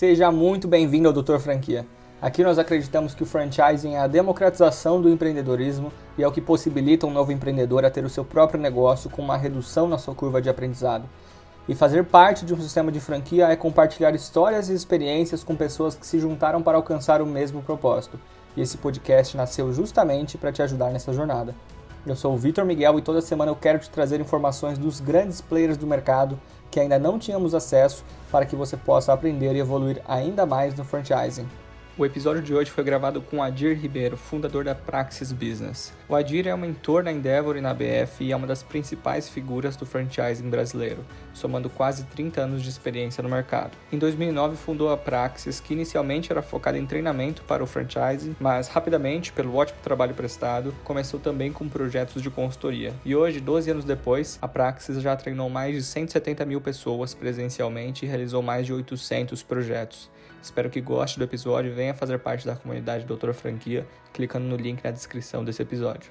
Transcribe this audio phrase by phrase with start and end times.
[0.00, 1.86] Seja muito bem-vindo ao Doutor Franquia.
[2.22, 6.40] Aqui nós acreditamos que o franchising é a democratização do empreendedorismo e é o que
[6.40, 10.14] possibilita um novo empreendedor a ter o seu próprio negócio com uma redução na sua
[10.14, 11.04] curva de aprendizado.
[11.68, 15.94] E fazer parte de um sistema de franquia é compartilhar histórias e experiências com pessoas
[15.94, 18.18] que se juntaram para alcançar o mesmo propósito.
[18.56, 21.54] E esse podcast nasceu justamente para te ajudar nessa jornada.
[22.06, 25.42] Eu sou o Vitor Miguel e toda semana eu quero te trazer informações dos grandes
[25.42, 26.40] players do mercado
[26.70, 30.84] que ainda não tínhamos acesso para que você possa aprender e evoluir ainda mais no
[30.84, 31.48] franchising.
[32.00, 35.92] O episódio de hoje foi gravado com Adir Ribeiro, fundador da Praxis Business.
[36.08, 39.28] O Adir é um mentor na Endeavor e na BF e é uma das principais
[39.28, 41.04] figuras do franchising brasileiro,
[41.34, 43.72] somando quase 30 anos de experiência no mercado.
[43.92, 48.68] Em 2009 fundou a Praxis, que inicialmente era focada em treinamento para o franchising, mas
[48.68, 52.94] rapidamente, pelo ótimo trabalho prestado, começou também com projetos de consultoria.
[53.04, 58.06] E hoje, 12 anos depois, a Praxis já treinou mais de 170 mil pessoas presencialmente
[58.06, 60.08] e realizou mais de 800 projetos.
[60.42, 64.56] Espero que goste do episódio e venha fazer parte da comunidade Doutora Franquia, clicando no
[64.56, 66.10] link na descrição desse episódio.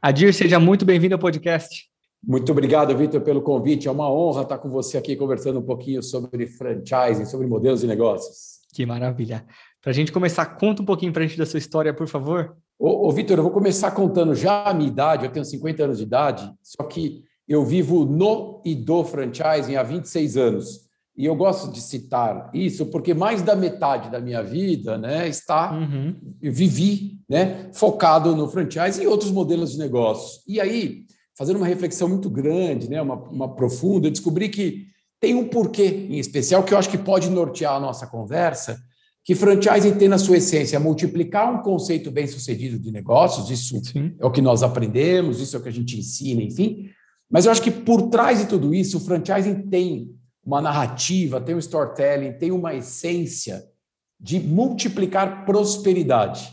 [0.00, 1.84] Adir, seja muito bem-vindo ao podcast.
[2.26, 3.88] Muito obrigado, Vitor, pelo convite.
[3.88, 7.86] É uma honra estar com você aqui conversando um pouquinho sobre franchising, sobre modelos de
[7.86, 8.60] negócios.
[8.72, 9.44] Que maravilha.
[9.82, 12.56] Para a gente começar, conta um pouquinho para a gente da sua história, por favor.
[12.78, 15.26] Ô, ô Vitor, eu vou começar contando já a minha idade.
[15.26, 19.82] Eu tenho 50 anos de idade, só que eu vivo no e do franchising há
[19.82, 20.85] 26 anos.
[21.16, 25.72] E eu gosto de citar isso porque mais da metade da minha vida né, está,
[25.72, 26.14] uhum.
[26.42, 30.42] eu vivi né, focado no franchise e outros modelos de negócio.
[30.46, 31.04] E aí,
[31.36, 34.86] fazendo uma reflexão muito grande, né, uma, uma profunda, eu descobri que
[35.18, 38.78] tem um porquê em especial que eu acho que pode nortear a nossa conversa,
[39.24, 44.14] que franchising tem na sua essência multiplicar um conceito bem sucedido de negócios, isso Sim.
[44.20, 46.90] é o que nós aprendemos, isso é o que a gente ensina, enfim.
[47.28, 50.14] Mas eu acho que por trás de tudo isso, o franchising tem
[50.46, 53.64] uma narrativa, tem um storytelling, tem uma essência
[54.18, 56.52] de multiplicar prosperidade,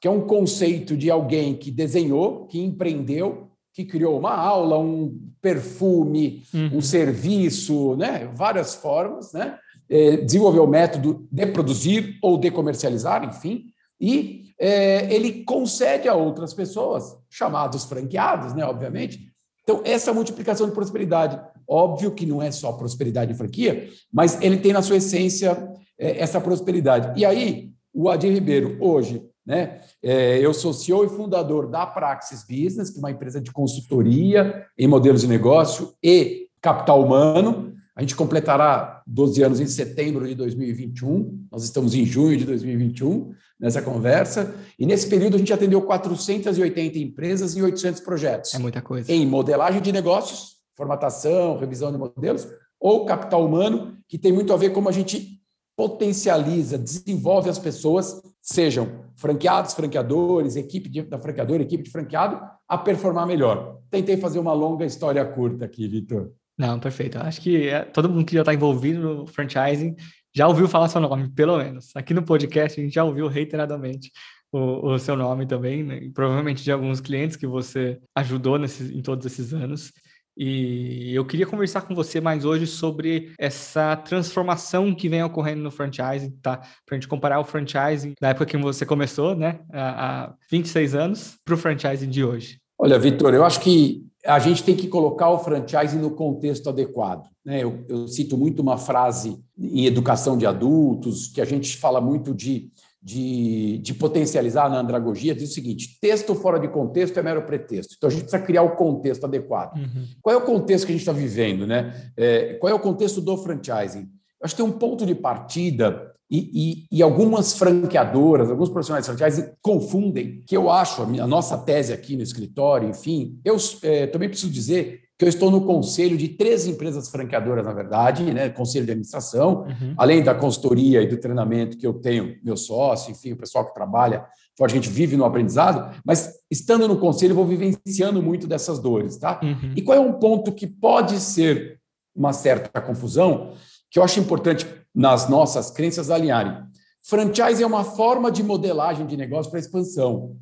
[0.00, 5.20] que é um conceito de alguém que desenhou, que empreendeu, que criou uma aula, um
[5.42, 6.78] perfume, uhum.
[6.78, 8.30] um serviço, né?
[8.32, 9.58] várias formas, né?
[9.88, 13.66] É, desenvolveu o método de produzir ou de comercializar, enfim,
[14.00, 19.32] e é, ele concede a outras pessoas, chamados franqueados, né, obviamente.
[19.62, 24.56] Então, essa multiplicação de prosperidade Óbvio que não é só prosperidade de franquia, mas ele
[24.58, 25.56] tem na sua essência
[25.98, 27.18] é, essa prosperidade.
[27.18, 32.44] E aí, o Adir Ribeiro, hoje, né, é, eu sou CEO e fundador da Praxis
[32.44, 37.74] Business, que é uma empresa de consultoria em modelos de negócio e capital humano.
[37.94, 43.32] A gente completará 12 anos em setembro de 2021, nós estamos em junho de 2021
[43.58, 48.52] nessa conversa, e nesse período a gente atendeu 480 empresas e 800 projetos.
[48.52, 49.10] É muita coisa.
[49.10, 52.46] Em modelagem de negócios, formatação, revisão de modelos,
[52.78, 55.40] ou capital humano, que tem muito a ver como a gente
[55.76, 62.78] potencializa, desenvolve as pessoas, sejam franqueados, franqueadores, equipe de, da franqueadora, equipe de franqueado, a
[62.78, 63.78] performar melhor.
[63.90, 66.32] Tentei fazer uma longa história curta aqui, Vitor.
[66.58, 67.18] Não, perfeito.
[67.18, 69.94] Acho que é, todo mundo que já está envolvido no franchising
[70.34, 71.94] já ouviu falar seu nome, pelo menos.
[71.94, 74.10] Aqui no podcast a gente já ouviu reiteradamente
[74.52, 76.10] o, o seu nome também, né?
[76.14, 79.92] provavelmente de alguns clientes que você ajudou nesses, em todos esses anos.
[80.36, 85.70] E eu queria conversar com você mais hoje sobre essa transformação que vem ocorrendo no
[85.70, 86.58] franchising, tá?
[86.58, 91.36] Para a gente comparar o franchising da época que você começou, né, há 26 anos,
[91.44, 92.58] para o franchising de hoje.
[92.78, 97.24] Olha, Vitor, eu acho que a gente tem que colocar o franchising no contexto adequado.
[97.44, 97.62] Né?
[97.62, 102.34] Eu, eu cito muito uma frase em educação de adultos, que a gente fala muito
[102.34, 102.68] de
[103.06, 107.94] de, de, potencializar na andragogia diz o seguinte: texto fora de contexto é mero pretexto.
[107.96, 109.76] Então a gente precisa criar o contexto adequado.
[109.76, 110.06] Uhum.
[110.20, 111.68] Qual é o contexto que a gente está vivendo?
[111.68, 112.10] Né?
[112.16, 114.08] É, qual é o contexto do franchising?
[114.42, 119.12] Acho que tem um ponto de partida e, e, e, algumas franqueadoras, alguns profissionais de
[119.12, 123.56] franchising confundem, que eu acho, a, minha, a nossa tese aqui no escritório, enfim, eu
[123.82, 128.22] é, também preciso dizer que eu estou no conselho de três empresas franqueadoras, na verdade,
[128.32, 129.94] né, conselho de administração, uhum.
[129.96, 133.72] além da consultoria e do treinamento que eu tenho, meu sócio, enfim, o pessoal que
[133.72, 134.26] trabalha,
[134.60, 139.16] a gente vive no aprendizado, mas estando no conselho, eu vou vivenciando muito dessas dores,
[139.16, 139.40] tá?
[139.42, 139.72] Uhum.
[139.74, 141.80] E qual é um ponto que pode ser
[142.14, 143.52] uma certa confusão,
[143.90, 146.58] que eu acho importante nas nossas crenças alinharem?
[147.02, 150.36] Franchise é uma forma de modelagem de negócio para expansão.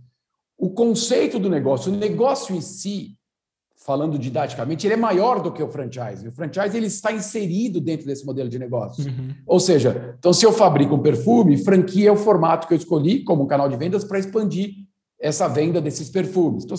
[0.56, 3.16] O conceito do negócio, o negócio em si,
[3.84, 6.26] falando didaticamente, ele é maior do que o franchise.
[6.26, 9.04] O franchise ele está inserido dentro desse modelo de negócio.
[9.04, 9.34] Uhum.
[9.46, 13.22] Ou seja, então se eu fabrico um perfume, franquia é o formato que eu escolhi
[13.22, 14.70] como canal de vendas para expandir
[15.20, 16.64] essa venda desses perfumes.
[16.64, 16.78] Estou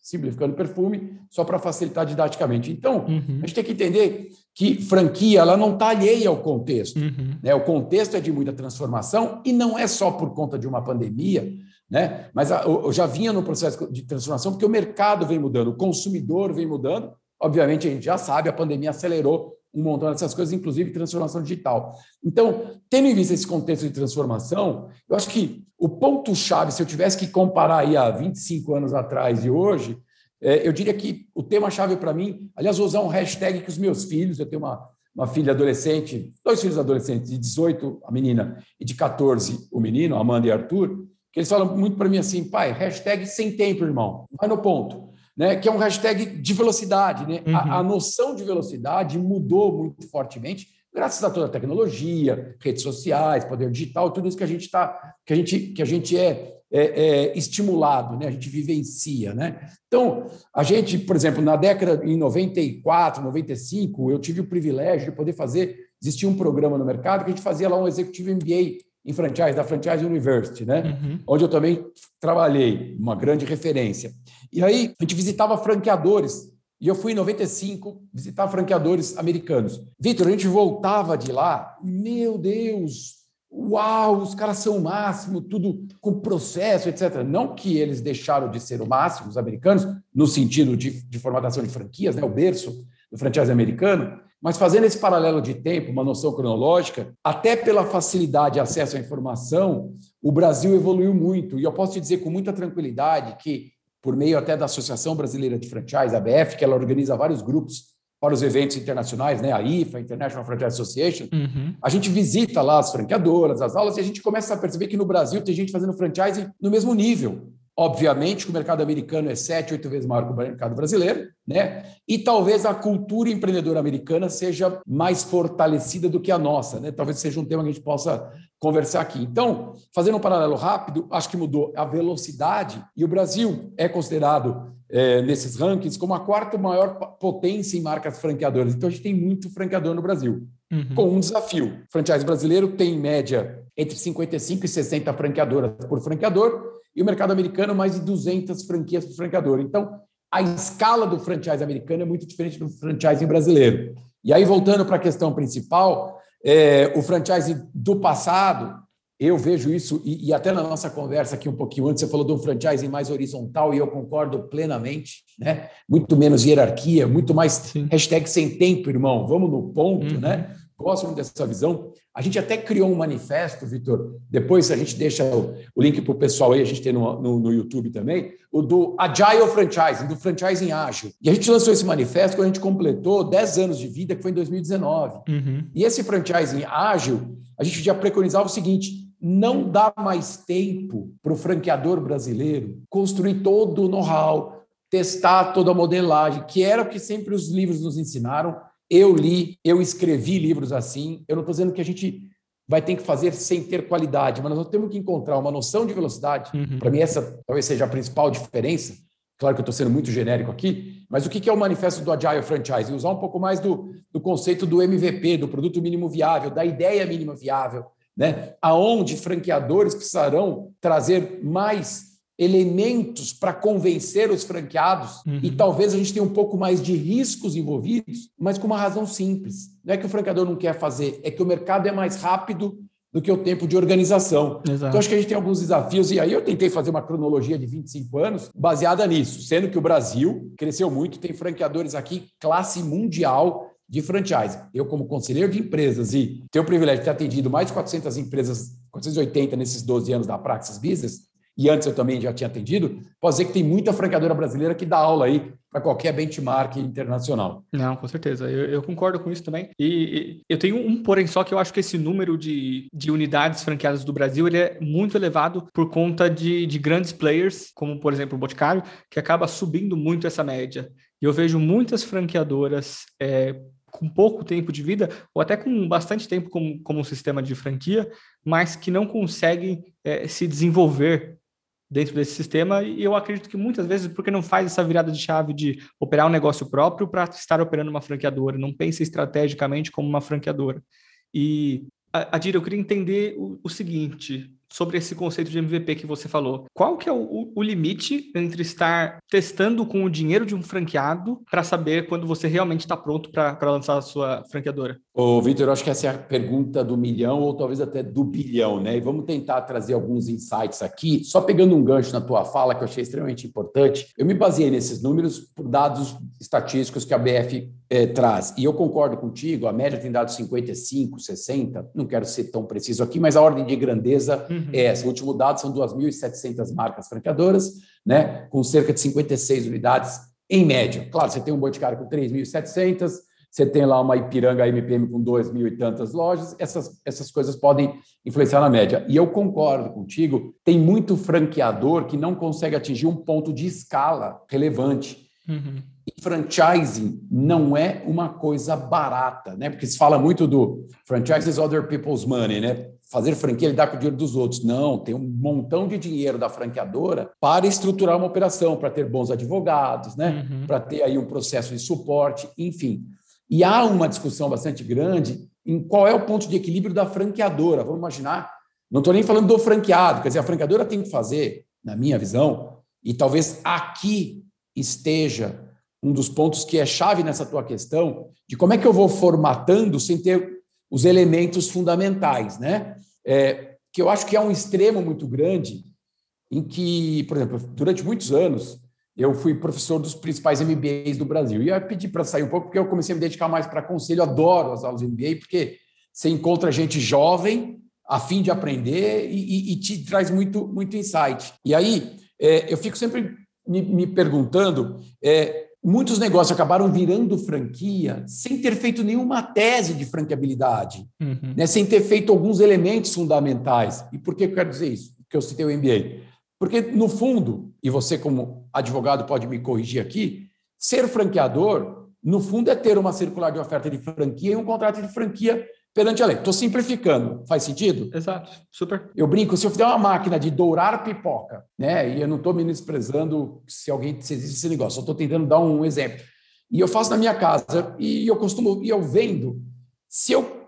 [0.00, 2.70] simplificando perfume só para facilitar didaticamente.
[2.70, 3.40] Então, uhum.
[3.42, 7.00] a gente tem que entender que franquia ela não está alheia ao contexto.
[7.00, 7.36] Uhum.
[7.42, 7.52] Né?
[7.54, 11.52] O contexto é de muita transformação e não é só por conta de uma pandemia,
[11.94, 12.28] né?
[12.34, 16.52] mas eu já vinha no processo de transformação porque o mercado vem mudando, o consumidor
[16.52, 17.12] vem mudando.
[17.40, 21.96] Obviamente, a gente já sabe, a pandemia acelerou um montão dessas coisas, inclusive transformação digital.
[22.24, 26.86] Então, tendo em vista esse contexto de transformação, eu acho que o ponto-chave, se eu
[26.86, 29.96] tivesse que comparar aí há 25 anos atrás e hoje,
[30.42, 33.78] é, eu diria que o tema-chave para mim, aliás, vou usar um hashtag que os
[33.78, 38.58] meus filhos, eu tenho uma, uma filha adolescente, dois filhos adolescentes, de 18, a menina,
[38.80, 42.44] e de 14, o menino, Amanda e Arthur, que eles falam muito para mim assim,
[42.44, 45.12] pai, hashtag sem tempo, irmão, vai no ponto.
[45.36, 47.26] Né, que é um hashtag de velocidade.
[47.26, 47.42] Né?
[47.44, 47.56] Uhum.
[47.56, 53.44] A, a noção de velocidade mudou muito fortemente, graças a toda a tecnologia, redes sociais,
[53.44, 54.96] poder digital, tudo isso que a gente está,
[55.26, 58.26] que a gente, que a gente é é, é, estimulado, né?
[58.26, 59.32] a gente vivencia.
[59.32, 59.60] Né?
[59.86, 65.16] Então, a gente, por exemplo, na década em 94, 95, eu tive o privilégio de
[65.16, 68.78] poder fazer, existia um programa no mercado que a gente fazia lá um executivo MBA
[69.04, 70.98] em franchise, da Franchise University, né?
[71.02, 71.18] Uhum.
[71.26, 71.84] onde eu também
[72.20, 74.12] trabalhei, uma grande referência.
[74.52, 79.82] E aí, a gente visitava franqueadores e eu fui em 95 visitar franqueadores americanos.
[79.98, 85.86] Vitor, a gente voltava de lá, meu Deus, uau, os caras são o máximo, tudo
[86.00, 87.22] com processo, etc.
[87.26, 91.62] Não que eles deixaram de ser o máximo, os americanos, no sentido de, de formatação
[91.62, 96.04] de franquias, né, o berço do franchise americano, mas fazendo esse paralelo de tempo, uma
[96.04, 101.58] noção cronológica, até pela facilidade de acesso à informação, o Brasil evoluiu muito.
[101.58, 105.58] E eu posso te dizer com muita tranquilidade que, por meio até da Associação Brasileira
[105.58, 109.50] de Franchise, a ABF, que ela organiza vários grupos para os eventos internacionais, né?
[109.50, 111.74] a IFA, International Franchise Association, uhum.
[111.82, 114.96] a gente visita lá as franqueadoras, as aulas, e a gente começa a perceber que
[114.96, 117.50] no Brasil tem gente fazendo franchise no mesmo nível.
[117.76, 121.84] Obviamente que o mercado americano é sete, oito vezes maior que o mercado brasileiro, né?
[122.06, 126.92] E talvez a cultura empreendedora americana seja mais fortalecida do que a nossa, né?
[126.92, 128.30] Talvez seja um tema que a gente possa
[128.60, 129.20] conversar aqui.
[129.20, 134.72] Então, fazendo um paralelo rápido, acho que mudou a velocidade e o Brasil é considerado
[134.88, 138.72] é, nesses rankings como a quarta maior potência em marcas franqueadoras.
[138.72, 140.94] Então, a gente tem muito franqueador no Brasil, uhum.
[140.94, 141.80] com um desafio.
[141.88, 147.04] O franchise brasileiro tem, em média, entre 55 e 60 franqueadoras por franqueador, e o
[147.04, 149.60] mercado americano, mais de 200 franquias por franqueador.
[149.60, 150.00] Então,
[150.32, 153.94] a escala do franchise americano é muito diferente do franchise brasileiro.
[154.24, 158.82] E aí, voltando para a questão principal, é, o franchise do passado,
[159.18, 162.26] eu vejo isso, e, e, até na nossa conversa aqui um pouquinho antes, você falou
[162.26, 165.68] de um franchising mais horizontal, e eu concordo plenamente, né?
[165.88, 167.86] Muito menos hierarquia, muito mais Sim.
[167.90, 170.20] hashtag sem tempo, irmão, vamos no ponto, uhum.
[170.20, 170.54] né?
[170.76, 171.92] Gosto muito dessa visão.
[172.12, 174.16] A gente até criou um manifesto, Vitor.
[174.28, 177.20] Depois a gente deixa o, o link para o pessoal aí, a gente tem no,
[177.20, 181.10] no, no, YouTube também, o do Agile Franchising, do franchising ágil.
[181.22, 184.22] E a gente lançou esse manifesto quando a gente completou 10 anos de vida, que
[184.22, 185.18] foi em 2019.
[185.28, 185.64] Uhum.
[185.74, 191.32] E esse franchising ágil, a gente já preconizava o seguinte: não dá mais tempo para
[191.32, 196.98] o franqueador brasileiro construir todo o know-how, testar toda a modelagem, que era o que
[196.98, 198.56] sempre os livros nos ensinaram
[198.90, 201.24] eu li, eu escrevi livros assim.
[201.28, 202.30] Eu não estou dizendo que a gente
[202.66, 205.92] vai ter que fazer sem ter qualidade, mas nós temos que encontrar uma noção de
[205.92, 206.50] velocidade.
[206.56, 206.78] Uhum.
[206.78, 208.96] Para mim, essa talvez seja a principal diferença.
[209.38, 212.12] Claro que eu estou sendo muito genérico aqui, mas o que é o manifesto do
[212.12, 212.92] Agile Franchise?
[212.92, 217.04] Usar um pouco mais do, do conceito do MVP, do produto mínimo viável, da ideia
[217.04, 218.54] mínima viável, né?
[218.62, 225.40] aonde franqueadores precisarão trazer mais elementos para convencer os franqueados uhum.
[225.42, 229.06] e talvez a gente tenha um pouco mais de riscos envolvidos, mas com uma razão
[229.06, 229.70] simples.
[229.84, 232.78] Não é que o franqueador não quer fazer, é que o mercado é mais rápido
[233.12, 234.60] do que o tempo de organização.
[234.68, 234.88] Exato.
[234.88, 237.56] Então, acho que a gente tem alguns desafios, e aí eu tentei fazer uma cronologia
[237.56, 242.82] de 25 anos baseada nisso, sendo que o Brasil cresceu muito, tem franqueadores aqui, classe
[242.82, 244.58] mundial de franchise.
[244.72, 248.16] Eu, como conselheiro de empresas e tenho o privilégio de ter atendido mais de 400
[248.16, 253.00] empresas, 480 nesses 12 anos da Praxis Business, e antes eu também já tinha atendido,
[253.20, 257.64] posso dizer que tem muita franqueadora brasileira que dá aula aí para qualquer benchmark internacional.
[257.72, 258.48] Não, com certeza.
[258.48, 259.70] Eu, eu concordo com isso também.
[259.78, 263.10] E, e, eu tenho um porém só que eu acho que esse número de, de
[263.10, 267.98] unidades franqueadas do Brasil ele é muito elevado por conta de, de grandes players, como
[267.98, 270.90] por exemplo o Boticário, que acaba subindo muito essa média.
[271.20, 273.56] E eu vejo muitas franqueadoras é,
[273.90, 277.54] com pouco tempo de vida, ou até com bastante tempo como, como um sistema de
[277.54, 278.10] franquia,
[278.44, 281.38] mas que não conseguem é, se desenvolver
[281.90, 285.18] dentro desse sistema e eu acredito que muitas vezes porque não faz essa virada de
[285.18, 290.08] chave de operar um negócio próprio para estar operando uma franqueadora, não pensa estrategicamente como
[290.08, 290.82] uma franqueadora.
[291.32, 296.28] E Adira, eu queria entender o, o seguinte, sobre esse conceito de MVP que você
[296.28, 296.66] falou.
[296.74, 301.40] Qual que é o, o limite entre estar testando com o dinheiro de um franqueado
[301.48, 305.00] para saber quando você realmente está pronto para lançar a sua franqueadora?
[305.16, 308.24] Ô, Vitor, eu acho que essa é a pergunta do milhão ou talvez até do
[308.24, 308.96] bilhão, né?
[308.96, 312.80] E vamos tentar trazer alguns insights aqui, só pegando um gancho na tua fala que
[312.80, 314.08] eu achei extremamente importante.
[314.18, 318.54] Eu me baseei nesses números por dados estatísticos que a BF é, traz.
[318.58, 323.04] E eu concordo contigo, a média tem dado 55, 60, não quero ser tão preciso
[323.04, 324.70] aqui, mas a ordem de grandeza uhum.
[324.72, 325.04] é essa.
[325.04, 330.18] O último dado são 2.700 marcas franqueadoras, né, com cerca de 56 unidades
[330.50, 331.08] em média.
[331.08, 333.12] Claro, você tem um Boticário com 3.700,
[333.54, 337.54] você tem lá uma Ipiranga MPM com 2 mil e tantas lojas, essas, essas coisas
[337.54, 339.06] podem influenciar na média.
[339.08, 344.42] E eu concordo contigo, tem muito franqueador que não consegue atingir um ponto de escala
[344.50, 345.28] relevante.
[345.48, 345.76] Uhum.
[346.04, 349.70] E franchising não é uma coisa barata, né?
[349.70, 352.88] Porque se fala muito do franchise is other people's money, né?
[353.08, 354.64] Fazer franquia lidar com o dinheiro dos outros.
[354.64, 359.30] Não, tem um montão de dinheiro da franqueadora para estruturar uma operação, para ter bons
[359.30, 360.44] advogados, né?
[360.50, 360.66] Uhum.
[360.66, 363.04] Para ter aí um processo de suporte, enfim.
[363.48, 367.84] E há uma discussão bastante grande em qual é o ponto de equilíbrio da franqueadora.
[367.84, 368.50] Vamos imaginar,
[368.90, 372.18] não estou nem falando do franqueado, quer dizer, a franqueadora tem que fazer, na minha
[372.18, 375.60] visão, e talvez aqui esteja
[376.02, 379.08] um dos pontos que é chave nessa tua questão, de como é que eu vou
[379.08, 380.60] formatando sem ter
[380.90, 382.96] os elementos fundamentais, né?
[383.26, 385.84] É, que eu acho que é um extremo muito grande
[386.50, 388.78] em que, por exemplo, durante muitos anos,
[389.16, 391.62] eu fui professor dos principais MBAs do Brasil.
[391.62, 393.82] E eu pedi para sair um pouco, porque eu comecei a me dedicar mais para
[393.82, 394.20] conselho.
[394.20, 395.76] Eu adoro as aulas de MBA, porque
[396.12, 400.96] você encontra gente jovem, a fim de aprender, e, e, e te traz muito, muito
[400.96, 401.54] insight.
[401.64, 403.34] E aí, é, eu fico sempre
[403.66, 410.04] me, me perguntando: é, muitos negócios acabaram virando franquia sem ter feito nenhuma tese de
[410.06, 411.54] franqueabilidade, uhum.
[411.56, 414.04] né, sem ter feito alguns elementos fundamentais.
[414.12, 415.14] E por que eu quero dizer isso?
[415.18, 416.33] Porque eu citei o MBA.
[416.64, 422.70] Porque, no fundo, e você, como advogado, pode me corrigir aqui, ser franqueador, no fundo,
[422.70, 426.26] é ter uma circular de oferta de franquia e um contrato de franquia perante a
[426.26, 426.38] lei.
[426.38, 427.44] Estou simplificando.
[427.46, 428.08] Faz sentido?
[428.16, 429.10] Exato, super.
[429.14, 432.16] Eu brinco, se eu fizer uma máquina de dourar pipoca, né?
[432.16, 435.60] E eu não estou menosprezando se alguém se existe esse negócio, só estou tentando dar
[435.60, 436.24] um exemplo.
[436.70, 439.60] E eu faço na minha casa, e eu costumo, e eu vendo,
[440.08, 440.64] se eu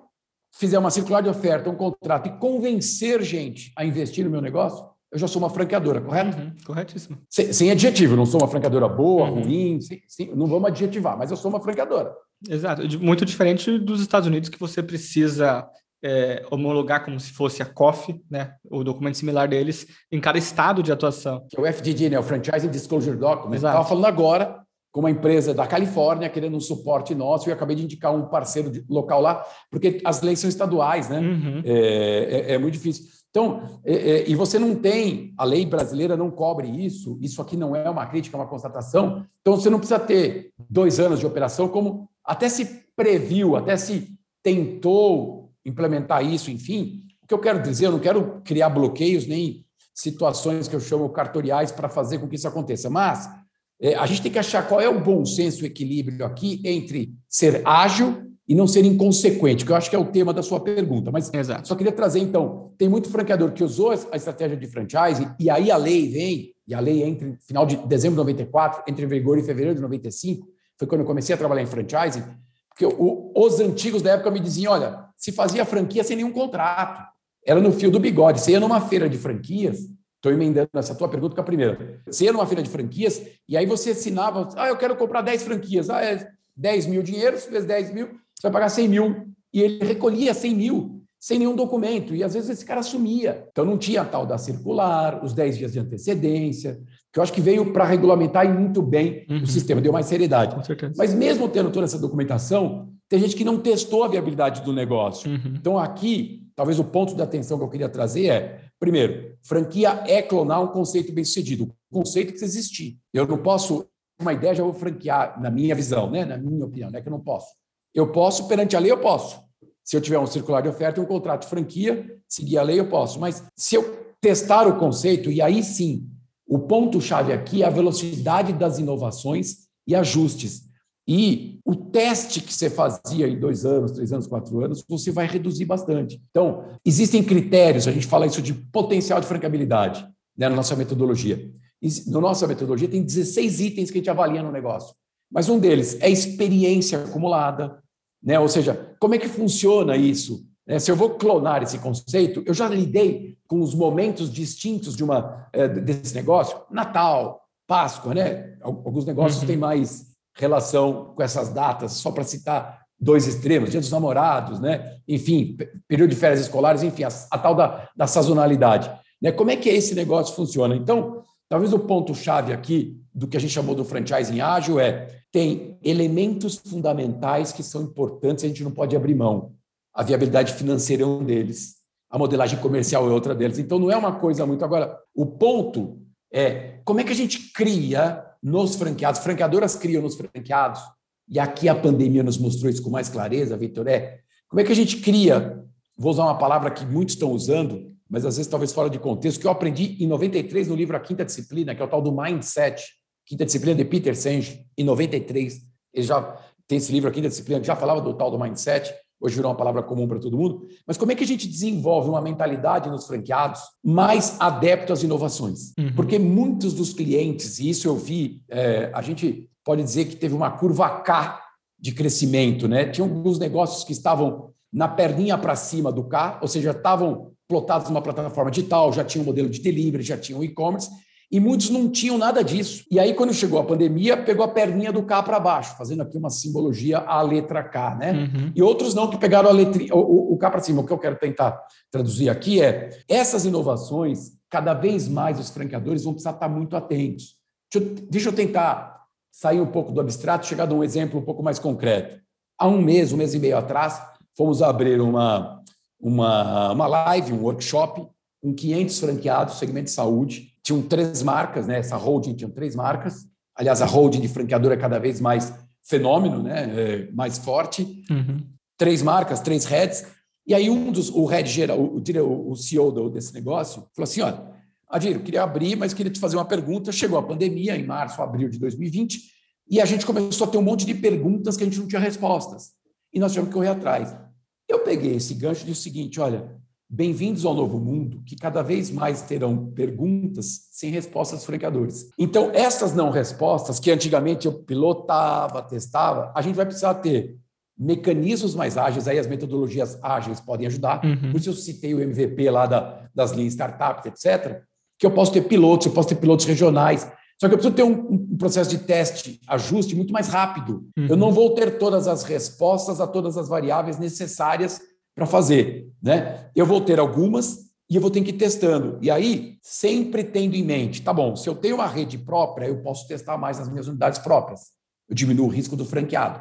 [0.53, 4.95] fizer uma circular de oferta, um contrato e convencer gente a investir no meu negócio,
[5.13, 6.37] eu já sou uma franqueadora, correto?
[6.37, 7.19] Uhum, corretíssimo.
[7.31, 9.43] Sem, sem, adjetivo, não sou uma franqueadora boa, uhum.
[9.43, 12.13] ruim, sem, sem, não vamos adjetivar, mas eu sou uma franqueadora.
[12.49, 15.67] Exato, muito diferente dos Estados Unidos, que você precisa
[16.05, 20.83] é, homologar como se fosse a COF, né, o documento similar deles, em cada estado
[20.83, 21.47] de atuação.
[21.49, 23.57] Que é o FDD, né, o Franchise Disclosure Document.
[23.57, 24.66] Estava falando agora
[24.97, 28.31] com uma empresa da Califórnia querendo um suporte nosso e eu acabei de indicar um
[28.31, 31.21] parceiro de, local lá, porque as leis são estaduais, né?
[31.21, 31.63] Uhum.
[31.67, 33.05] É, é, é, muito difícil.
[33.29, 37.59] Então, é, é, e você não tem, a lei brasileira não cobre isso, isso aqui
[37.59, 39.23] não é uma crítica, é uma constatação.
[39.43, 44.17] Então, você não precisa ter dois anos de operação, como até se previu, até se
[44.43, 47.03] tentou implementar isso, enfim.
[47.23, 49.63] O que eu quero dizer, eu não quero criar bloqueios nem
[49.95, 53.29] situações que eu chamo cartoriais para fazer com que isso aconteça, mas
[53.99, 57.63] a gente tem que achar qual é o bom senso, o equilíbrio aqui entre ser
[57.67, 61.11] ágil e não ser inconsequente, que eu acho que é o tema da sua pergunta.
[61.11, 61.67] Mas Exato.
[61.67, 65.71] só queria trazer, então, tem muito franqueador que usou a estratégia de franchise, e aí
[65.71, 69.09] a lei vem, e a lei entra em final de dezembro de 94, entra em
[69.09, 70.47] vigor em fevereiro de 95,
[70.79, 72.23] foi quando eu comecei a trabalhar em franchise,
[72.69, 77.03] porque o, os antigos da época me diziam, olha, se fazia franquia sem nenhum contrato,
[77.45, 79.79] era no fio do bigode, você ia numa feira de franquias,
[80.27, 83.57] estou emendando essa tua pergunta com a primeira, você ia numa feira de franquias, e
[83.57, 87.49] aí você assinava, ah, eu quero comprar 10 franquias, ah, é 10 mil dinheiro, se
[87.49, 89.27] fez 10 mil, você vai pagar 100 mil.
[89.53, 92.15] E ele recolhia 100 mil sem nenhum documento.
[92.15, 93.47] E às vezes esse cara sumia.
[93.51, 96.79] Então não tinha tal da circular, os 10 dias de antecedência,
[97.13, 99.43] que eu acho que veio para regulamentar muito bem uhum.
[99.43, 100.55] o sistema, deu mais seriedade.
[100.55, 100.95] Com certeza.
[100.97, 105.31] Mas mesmo tendo toda essa documentação, tem gente que não testou a viabilidade do negócio.
[105.31, 105.55] Uhum.
[105.59, 110.21] Então aqui, talvez o ponto de atenção que eu queria trazer é, primeiro, franquia é
[110.21, 112.99] clonar um conceito bem sucedido, um conceito que existir.
[113.13, 113.87] Eu não posso,
[114.21, 116.25] uma ideia já vou franquear, na minha visão, né?
[116.25, 117.49] na minha opinião, não é que eu não posso.
[117.95, 119.41] Eu posso, perante a lei, eu posso.
[119.85, 122.81] Se eu tiver um circular de oferta e um contrato de franquia, seguir a lei,
[122.81, 123.21] eu posso.
[123.21, 126.11] Mas se eu testar o conceito, e aí sim,
[126.47, 130.66] o ponto-chave aqui é a velocidade das inovações e ajustes.
[131.09, 135.27] E o teste que você fazia em dois anos, três anos, quatro anos, você vai
[135.27, 136.21] reduzir bastante.
[136.31, 140.03] Então, existem critérios, a gente fala isso de potencial de francabilidade
[140.37, 141.49] né, na nossa metodologia.
[142.09, 144.95] Na nossa metodologia tem 16 itens que a gente avalia no negócio.
[145.31, 147.79] Mas um deles é experiência acumulada,
[148.23, 148.39] né?
[148.41, 150.45] Ou seja, como é que funciona isso?
[150.67, 150.79] Né?
[150.79, 155.49] Se eu vou clonar esse conceito, eu já lidei com os momentos distintos de uma
[155.53, 156.59] é, desse negócio.
[156.71, 158.57] Natal, Páscoa, né?
[158.61, 159.49] Alguns negócios uhum.
[159.49, 164.99] têm mais relação com essas datas, só para citar dois extremos, dia dos namorados, né?
[165.09, 165.57] enfim,
[165.89, 168.91] período de férias escolares, enfim, a, a tal da, da sazonalidade.
[169.21, 169.33] Né?
[169.33, 170.77] Como é que esse negócio funciona?
[170.77, 175.79] Então, talvez o ponto-chave aqui do que a gente chamou do franchising ágil é tem
[175.83, 179.53] elementos fundamentais que são importantes a gente não pode abrir mão.
[179.95, 181.77] A viabilidade financeira é um deles,
[182.11, 183.59] a modelagem comercial é outra deles.
[183.59, 184.65] Então, não é uma coisa muito.
[184.65, 185.99] Agora, o ponto
[186.33, 190.81] é como é que a gente cria nos franqueados, franqueadoras criam nos franqueados,
[191.29, 194.73] e aqui a pandemia nos mostrou isso com mais clareza, Vitor, é como é que
[194.73, 195.63] a gente cria,
[195.97, 199.41] vou usar uma palavra que muitos estão usando, mas às vezes talvez fora de contexto,
[199.41, 202.13] que eu aprendi em 93 no livro A Quinta Disciplina, que é o tal do
[202.13, 202.85] Mindset,
[203.25, 205.61] Quinta Disciplina de Peter Senge, em 93.
[205.93, 206.23] Ele já
[206.69, 209.51] tem esse livro, A Quinta Disciplina, que já falava do tal do Mindset, hoje virou
[209.51, 210.67] uma palavra comum para todo mundo.
[210.87, 215.73] Mas como é que a gente desenvolve uma mentalidade nos franqueados mais adepto às inovações?
[215.79, 215.93] Uhum.
[215.95, 220.35] Porque muitos dos clientes, e isso eu vi, é, a gente pode dizer que teve
[220.35, 221.41] uma curva K
[221.79, 222.87] de crescimento, né?
[222.87, 227.89] Tinha alguns negócios que estavam na perninha para cima do K, ou seja, estavam plotados
[227.89, 230.91] numa plataforma digital, já tinham um modelo de delivery, já tinham e-commerce,
[231.31, 232.85] e muitos não tinham nada disso.
[232.91, 236.17] E aí, quando chegou a pandemia, pegou a perninha do K para baixo, fazendo aqui
[236.17, 238.13] uma simbologia à letra K, né?
[238.13, 238.53] Uhum.
[238.55, 240.83] E outros não, que pegaram a letra, o, o K para cima.
[240.83, 246.05] O que eu quero tentar traduzir aqui é essas inovações, cada vez mais os franqueadores
[246.05, 247.37] vão precisar estar muito atentos.
[247.73, 248.97] Deixa eu, deixa eu tentar
[249.33, 252.19] sair um pouco do abstrato, chegar a um exemplo um pouco mais concreto.
[252.59, 254.01] Há um mês, um mês e meio atrás,
[254.37, 255.61] fomos abrir uma,
[256.01, 258.07] uma, uma live, um workshop,
[258.41, 260.56] com 500 franqueados, segmento de saúde.
[260.67, 261.79] Tinham três marcas, né?
[261.79, 263.25] essa holding tinha três marcas.
[263.55, 266.65] Aliás, a holding de franqueadora é cada vez mais fenômeno, né?
[266.77, 268.03] É mais forte.
[268.11, 268.45] Uhum.
[268.77, 270.05] Três marcas, três heads.
[270.45, 274.43] E aí um dos, o head geral, o, o, CEO desse negócio, falou assim, olha,
[274.89, 276.91] Adir, eu queria abrir, mas queria te fazer uma pergunta.
[276.91, 279.21] Chegou a pandemia em março, abril de 2020,
[279.71, 282.01] e a gente começou a ter um monte de perguntas que a gente não tinha
[282.01, 282.73] respostas.
[283.13, 284.17] E nós tivemos que correr atrás.
[284.69, 286.57] Eu peguei esse gancho e disse o seguinte: olha,
[286.89, 292.11] bem-vindos ao novo mundo, que cada vez mais terão perguntas sem respostas dos franqueadores.
[292.19, 297.37] Então, essas não respostas, que antigamente eu pilotava, testava, a gente vai precisar ter
[297.79, 301.05] mecanismos mais ágeis, aí as metodologias ágeis podem ajudar.
[301.05, 301.33] Uhum.
[301.33, 304.65] Por isso eu citei o MVP lá da, das linhas startups, etc
[304.99, 307.11] que eu posso ter pilotos, eu posso ter pilotos regionais.
[307.39, 310.89] Só que eu preciso ter um, um processo de teste, ajuste muito mais rápido.
[310.97, 311.07] Uhum.
[311.09, 314.81] Eu não vou ter todas as respostas a todas as variáveis necessárias
[315.17, 315.91] para fazer.
[316.01, 316.49] Né?
[316.55, 318.99] Eu vou ter algumas e eu vou ter que ir testando.
[319.01, 322.83] E aí, sempre tendo em mente, tá bom, se eu tenho uma rede própria, eu
[322.83, 324.73] posso testar mais nas minhas unidades próprias.
[325.09, 326.41] Eu diminuo o risco do franqueado.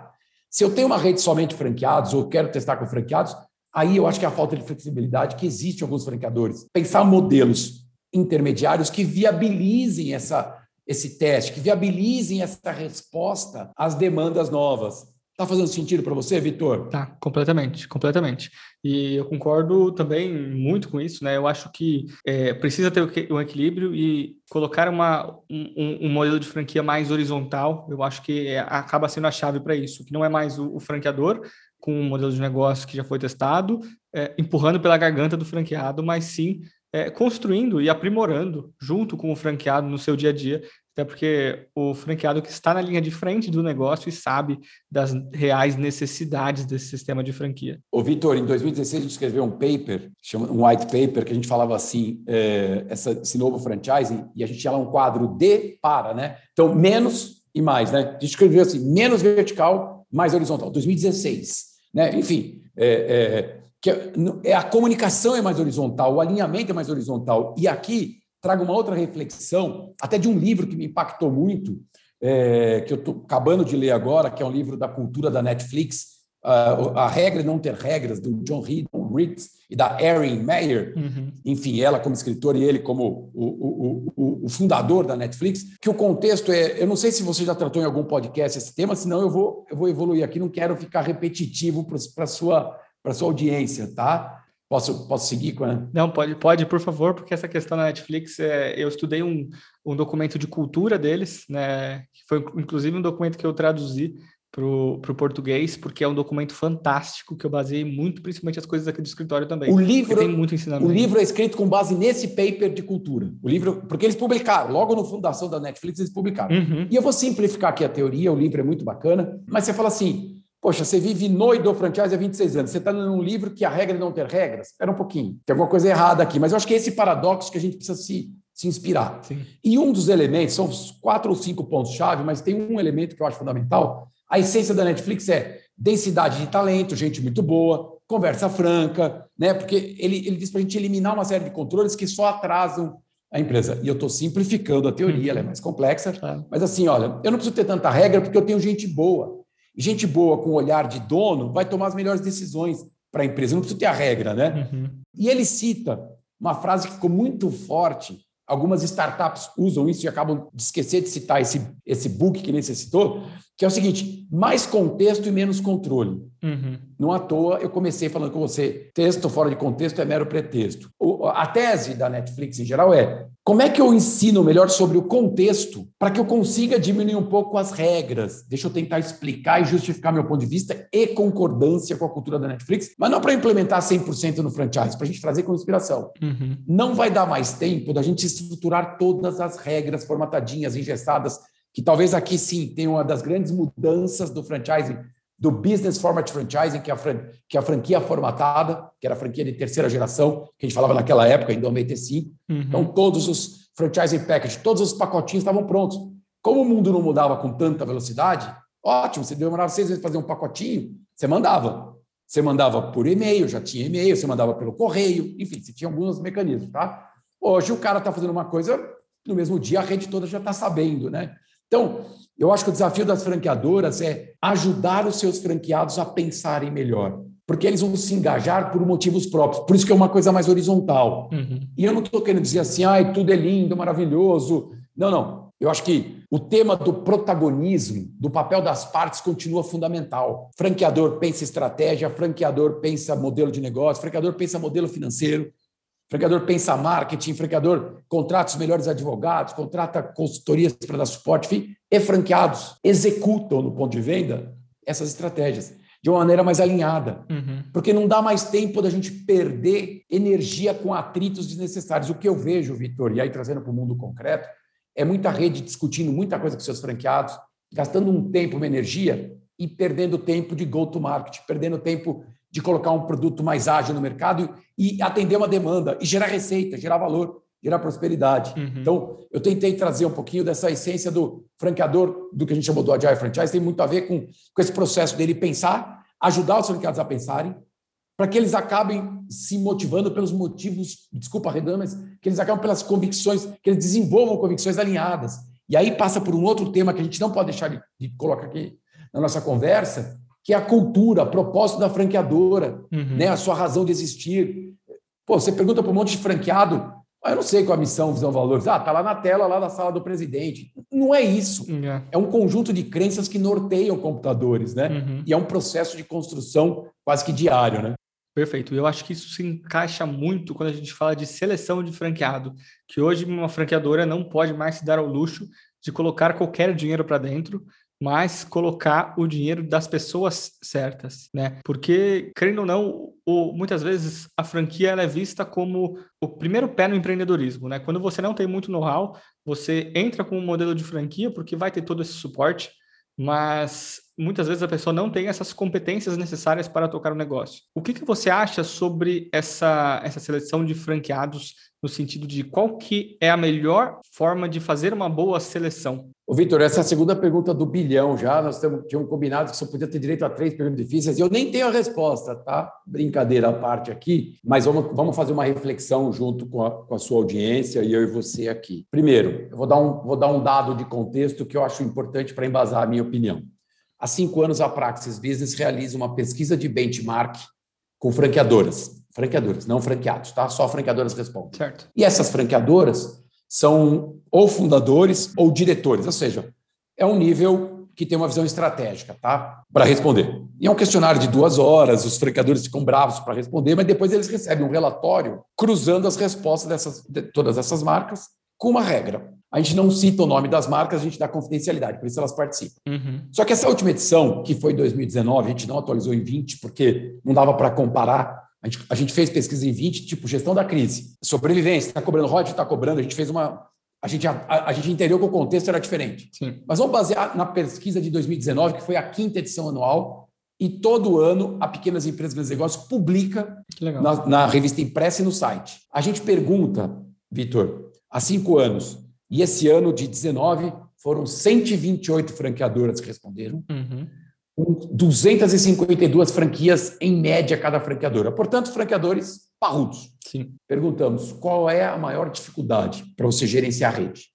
[0.49, 3.35] Se eu tenho uma rede somente franqueados ou quero testar com franqueados,
[3.73, 6.65] aí eu acho que é a falta de flexibilidade que existe em alguns franqueadores.
[6.73, 10.57] Pensar modelos intermediários que viabilizem essa,
[10.87, 15.05] esse teste, que viabilizem essa resposta às demandas novas.
[15.35, 16.87] Está fazendo sentido para você, Vitor?
[16.87, 18.49] Tá, completamente, completamente.
[18.81, 21.35] E eu concordo também muito com isso, né?
[21.35, 26.47] Eu acho que é, precisa ter um equilíbrio e colocar uma, um, um, modelo de
[26.47, 30.23] franquia mais horizontal, eu acho que é, acaba sendo a chave para isso, que não
[30.23, 31.41] é mais o, o, franqueador
[31.81, 33.81] com um modelo de negócio que já foi testado,
[34.15, 36.61] é, empurrando pela garganta do franqueado, mas sim
[36.93, 40.63] é, construindo e aprimorando junto com o franqueado no seu dia a dia,
[40.95, 44.57] até porque o franqueado que está na linha de frente do negócio e sabe
[44.89, 47.81] das reais necessidades desse sistema de franquia.
[47.91, 51.49] O Vitor, em 2016 a gente escreveu um paper, um white paper, que a gente
[51.49, 55.77] falava assim, é, essa, esse novo franchising, e a gente tinha lá um quadro de
[55.81, 56.37] para, né?
[56.53, 57.99] Então, menos e mais, né?
[57.99, 62.17] A gente escreveu assim, menos vertical, mais horizontal, 2016, né?
[62.17, 64.13] Enfim, é, é, que é,
[64.45, 67.53] é a comunicação é mais horizontal, o alinhamento é mais horizontal.
[67.57, 71.81] E aqui trago uma outra reflexão, até de um livro que me impactou muito,
[72.21, 75.41] é, que eu estou acabando de ler agora, que é um livro da cultura da
[75.41, 80.93] Netflix, uh, A Regra e Não Ter Regras, do John Ritz e da Erin Meyer,
[80.95, 81.31] uhum.
[81.43, 85.89] enfim, ela como escritora e ele como o, o, o, o, fundador da Netflix, que
[85.89, 88.95] o contexto é, eu não sei se você já tratou em algum podcast esse tema,
[88.95, 92.79] senão eu vou, eu vou evoluir aqui, não quero ficar repetitivo para a sua
[93.13, 94.44] sua audiência, tá?
[94.75, 95.87] Posso, posso seguir com a...
[95.93, 99.47] Não, pode, pode, por favor, porque essa questão da Netflix, é, eu estudei um,
[99.85, 101.99] um documento de cultura deles, né?
[101.99, 104.15] Que foi inclusive um documento que eu traduzi
[104.51, 108.85] para o português, porque é um documento fantástico que eu baseei muito, principalmente as coisas
[108.85, 109.71] aqui do escritório também.
[109.71, 110.91] O livro tem muito ensinamento.
[110.91, 113.31] O livro é escrito com base nesse paper de cultura.
[113.41, 116.53] O livro, porque eles publicaram, logo no fundação da Netflix eles publicaram.
[116.53, 116.87] Uhum.
[116.91, 119.87] E eu vou simplificar aqui a teoria, o livro é muito bacana, mas você fala
[119.87, 120.34] assim,
[120.65, 122.71] Poxa, você vive no e do franchise há 26 anos.
[122.71, 124.69] Você está num livro que a regra é não ter regras?
[124.69, 125.39] Espera um pouquinho.
[125.45, 126.39] Tem alguma coisa errada aqui.
[126.39, 129.19] Mas eu acho que é esse paradoxo que a gente precisa se, se inspirar.
[129.21, 129.45] Sim.
[129.63, 130.67] E um dos elementos, são
[130.99, 134.07] quatro ou cinco pontos-chave, mas tem um elemento que eu acho fundamental.
[134.27, 139.53] A essência da Netflix é densidade de talento, gente muito boa, conversa franca, né?
[139.53, 142.97] Porque ele, ele diz para a gente eliminar uma série de controles que só atrasam
[143.31, 143.79] a empresa.
[143.83, 146.11] E eu estou simplificando a teoria, ela é mais complexa.
[146.49, 149.44] Mas assim, olha, eu não preciso ter tanta regra porque eu tenho gente boa.
[149.77, 153.53] Gente boa com olhar de dono vai tomar as melhores decisões para a empresa.
[153.53, 154.69] Não preciso ter a regra, né?
[154.71, 154.89] Uhum.
[155.13, 155.99] E ele cita
[156.39, 158.19] uma frase que ficou muito forte.
[158.47, 163.23] Algumas startups usam isso e acabam de esquecer de citar esse, esse book que necessitou,
[163.57, 166.23] que é o seguinte: mais contexto e menos controle.
[166.43, 166.77] Uhum.
[166.99, 170.89] Não à toa eu comecei falando com você: texto fora de contexto é mero pretexto.
[170.99, 174.97] O, a tese da Netflix em geral é: como é que eu ensino melhor sobre
[174.97, 178.43] o contexto para que eu consiga diminuir um pouco as regras?
[178.47, 182.39] Deixa eu tentar explicar e justificar meu ponto de vista e concordância com a cultura
[182.39, 186.11] da Netflix, mas não para implementar 100% no franchise, para a gente trazer com inspiração.
[186.21, 186.57] Uhum.
[186.67, 191.39] Não vai dar mais tempo da gente estruturar todas as regras formatadinhas, engessadas
[191.75, 194.97] que talvez aqui sim tenha uma das grandes mudanças do franchising,
[195.37, 199.13] do business format franchising, que é a, fran que é a franquia formatada, que era
[199.13, 202.33] a franquia de terceira geração, que a gente falava naquela época, em 95.
[202.49, 202.61] Uhum.
[202.61, 205.99] Então, todos os franchising package, todos os pacotinhos estavam prontos.
[206.41, 208.49] Como o mundo não mudava com tanta velocidade,
[208.81, 211.93] ótimo, você demorava seis vezes para fazer um pacotinho, você mandava.
[212.25, 216.21] Você mandava por e-mail, já tinha e-mail, você mandava pelo correio, enfim, você tinha alguns
[216.21, 217.11] mecanismos, tá?
[217.41, 218.81] Hoje o cara está fazendo uma coisa,
[219.27, 221.35] no mesmo dia a rede toda já está sabendo, né?
[221.67, 222.05] Então,
[222.37, 227.21] eu acho que o desafio das franqueadoras é ajudar os seus franqueados a pensarem melhor,
[227.47, 229.63] porque eles vão se engajar por motivos próprios.
[229.65, 231.29] Por isso que é uma coisa mais horizontal.
[231.31, 231.61] Uhum.
[231.77, 234.71] E eu não estou querendo dizer assim, ai, tudo é lindo, maravilhoso.
[234.95, 235.45] Não, não.
[235.59, 240.49] Eu acho que o tema do protagonismo, do papel das partes, continua fundamental.
[240.57, 245.51] Franqueador pensa estratégia, franqueador pensa modelo de negócio, franqueador pensa modelo financeiro,
[246.09, 251.99] franqueador pensa marketing, franqueador contrata os melhores advogados, contrata consultorias para dar suporte, enfim, e
[251.99, 254.53] franqueados executam no ponto de venda
[254.85, 255.73] essas estratégias
[256.05, 257.25] de uma maneira mais alinhada.
[257.27, 257.63] Uhum.
[257.73, 262.11] Porque não dá mais tempo da gente perder energia com atritos desnecessários.
[262.11, 264.47] O que eu vejo, Vitor, e aí trazendo para o mundo concreto,
[264.95, 267.35] é muita rede discutindo muita coisa com seus franqueados,
[267.73, 272.23] gastando um tempo, uma energia e perdendo tempo de go-to-market, perdendo tempo
[272.55, 276.77] de colocar um produto mais ágil no mercado e atender uma demanda e gerar receita,
[276.77, 278.57] gerar valor, gerar prosperidade.
[278.57, 278.71] Uhum.
[278.77, 282.81] Então, eu tentei trazer um pouquinho dessa essência do franqueador, do que a gente chamou
[282.81, 286.67] do Agile Franchise, tem muito a ver com, com esse processo dele pensar, ajudar os
[286.67, 287.53] franqueados a pensarem,
[288.15, 292.81] para que eles acabem se motivando pelos motivos, desculpa a mas que eles acabem pelas
[292.81, 295.39] convicções, que eles desenvolvam convicções alinhadas.
[295.67, 298.15] E aí passa por um outro tema que a gente não pode deixar de, de
[298.15, 298.77] colocar aqui
[299.13, 303.17] na nossa conversa, que é a cultura, a propósito da franqueadora, uhum.
[303.17, 303.27] né?
[303.27, 304.73] a sua razão de existir.
[305.25, 308.13] Pô, você pergunta para um monte de franqueado, ah, eu não sei qual a missão,
[308.13, 308.67] visão, valores.
[308.67, 310.71] Ah, tá lá na tela, lá na sala do presidente.
[310.91, 311.65] Não é isso.
[311.83, 314.89] É, é um conjunto de crenças que norteiam computadores, né?
[314.89, 315.23] Uhum.
[315.25, 317.95] E é um processo de construção quase que diário, né?
[318.35, 318.75] Perfeito.
[318.75, 322.53] Eu acho que isso se encaixa muito quando a gente fala de seleção de franqueado,
[322.87, 325.47] que hoje uma franqueadora não pode mais se dar ao luxo
[325.81, 327.63] de colocar qualquer dinheiro para dentro,
[328.01, 331.59] mas colocar o dinheiro das pessoas certas, né?
[331.63, 333.13] Porque, querendo ou não,
[333.53, 337.79] muitas vezes a franquia é vista como o primeiro pé no empreendedorismo, né?
[337.79, 341.71] Quando você não tem muito know-how, você entra com um modelo de franquia porque vai
[341.71, 342.71] ter todo esse suporte,
[343.17, 347.61] mas muitas vezes a pessoa não tem essas competências necessárias para tocar o negócio.
[347.73, 351.53] O que, que você acha sobre essa, essa seleção de franqueados
[351.85, 356.09] no sentido de qual que é a melhor forma de fazer uma boa seleção?
[356.25, 358.41] Ô, Vitor, essa é a segunda pergunta do bilhão já.
[358.41, 361.51] Nós tínhamos combinado que só podia ter direito a três perguntas difíceis e eu nem
[361.51, 362.73] tenho a resposta, tá?
[362.87, 366.97] Brincadeira à parte aqui, mas vamos, vamos fazer uma reflexão junto com a, com a
[366.97, 368.87] sua audiência e eu e você aqui.
[368.89, 372.33] Primeiro, eu vou dar um, vou dar um dado de contexto que eu acho importante
[372.33, 373.43] para embasar a minha opinião.
[373.99, 377.37] Há cinco anos, a Praxis Business realiza uma pesquisa de benchmark
[377.99, 379.04] com franqueadoras.
[379.15, 380.49] Franqueadoras, não franqueados, tá?
[380.49, 381.51] Só franqueadoras respondem.
[381.53, 381.87] Certo.
[381.95, 386.53] E essas franqueadoras são ou fundadores ou diretores, ou seja,
[386.97, 389.63] é um nível que tem uma visão estratégica, tá?
[389.71, 390.43] Para responder.
[390.59, 394.11] E é um questionário de duas horas, os franqueadores ficam bravos para responder, mas depois
[394.11, 398.25] eles recebem um relatório cruzando as respostas dessas, de todas essas marcas
[398.57, 399.33] com uma regra.
[399.49, 402.35] A gente não cita o nome das marcas, a gente dá confidencialidade, por isso elas
[402.35, 402.75] participam.
[402.85, 403.21] Uhum.
[403.31, 407.17] Só que essa última edição, que foi 2019, a gente não atualizou em 20, porque
[407.23, 410.65] não dava para comparar a gente, a gente, fez pesquisa em 20, tipo, gestão da
[410.65, 413.67] crise, sobrevivência, está cobrando, Rod está cobrando, a gente fez uma.
[414.01, 416.29] A gente, a, a, gente entendeu que o contexto era diferente.
[416.33, 416.63] Sim.
[416.67, 421.19] Mas vamos basear na pesquisa de 2019, que foi a quinta edição anual, e todo
[421.19, 425.81] ano a Pequenas Empresas Grandes Negócios publica na, na, revista impressa e no site.
[425.93, 426.95] A gente pergunta,
[427.31, 428.97] Vitor, há cinco anos,
[429.29, 434.07] e esse ano de 19 foram 128 franqueadoras que responderam, uhum.
[434.57, 438.31] 252 franquias em média cada franqueadora.
[438.31, 440.11] Portanto, franqueadores parrudos.
[440.25, 440.53] Sim.
[440.67, 444.27] Perguntamos qual é a maior dificuldade para você gerenciar a rede.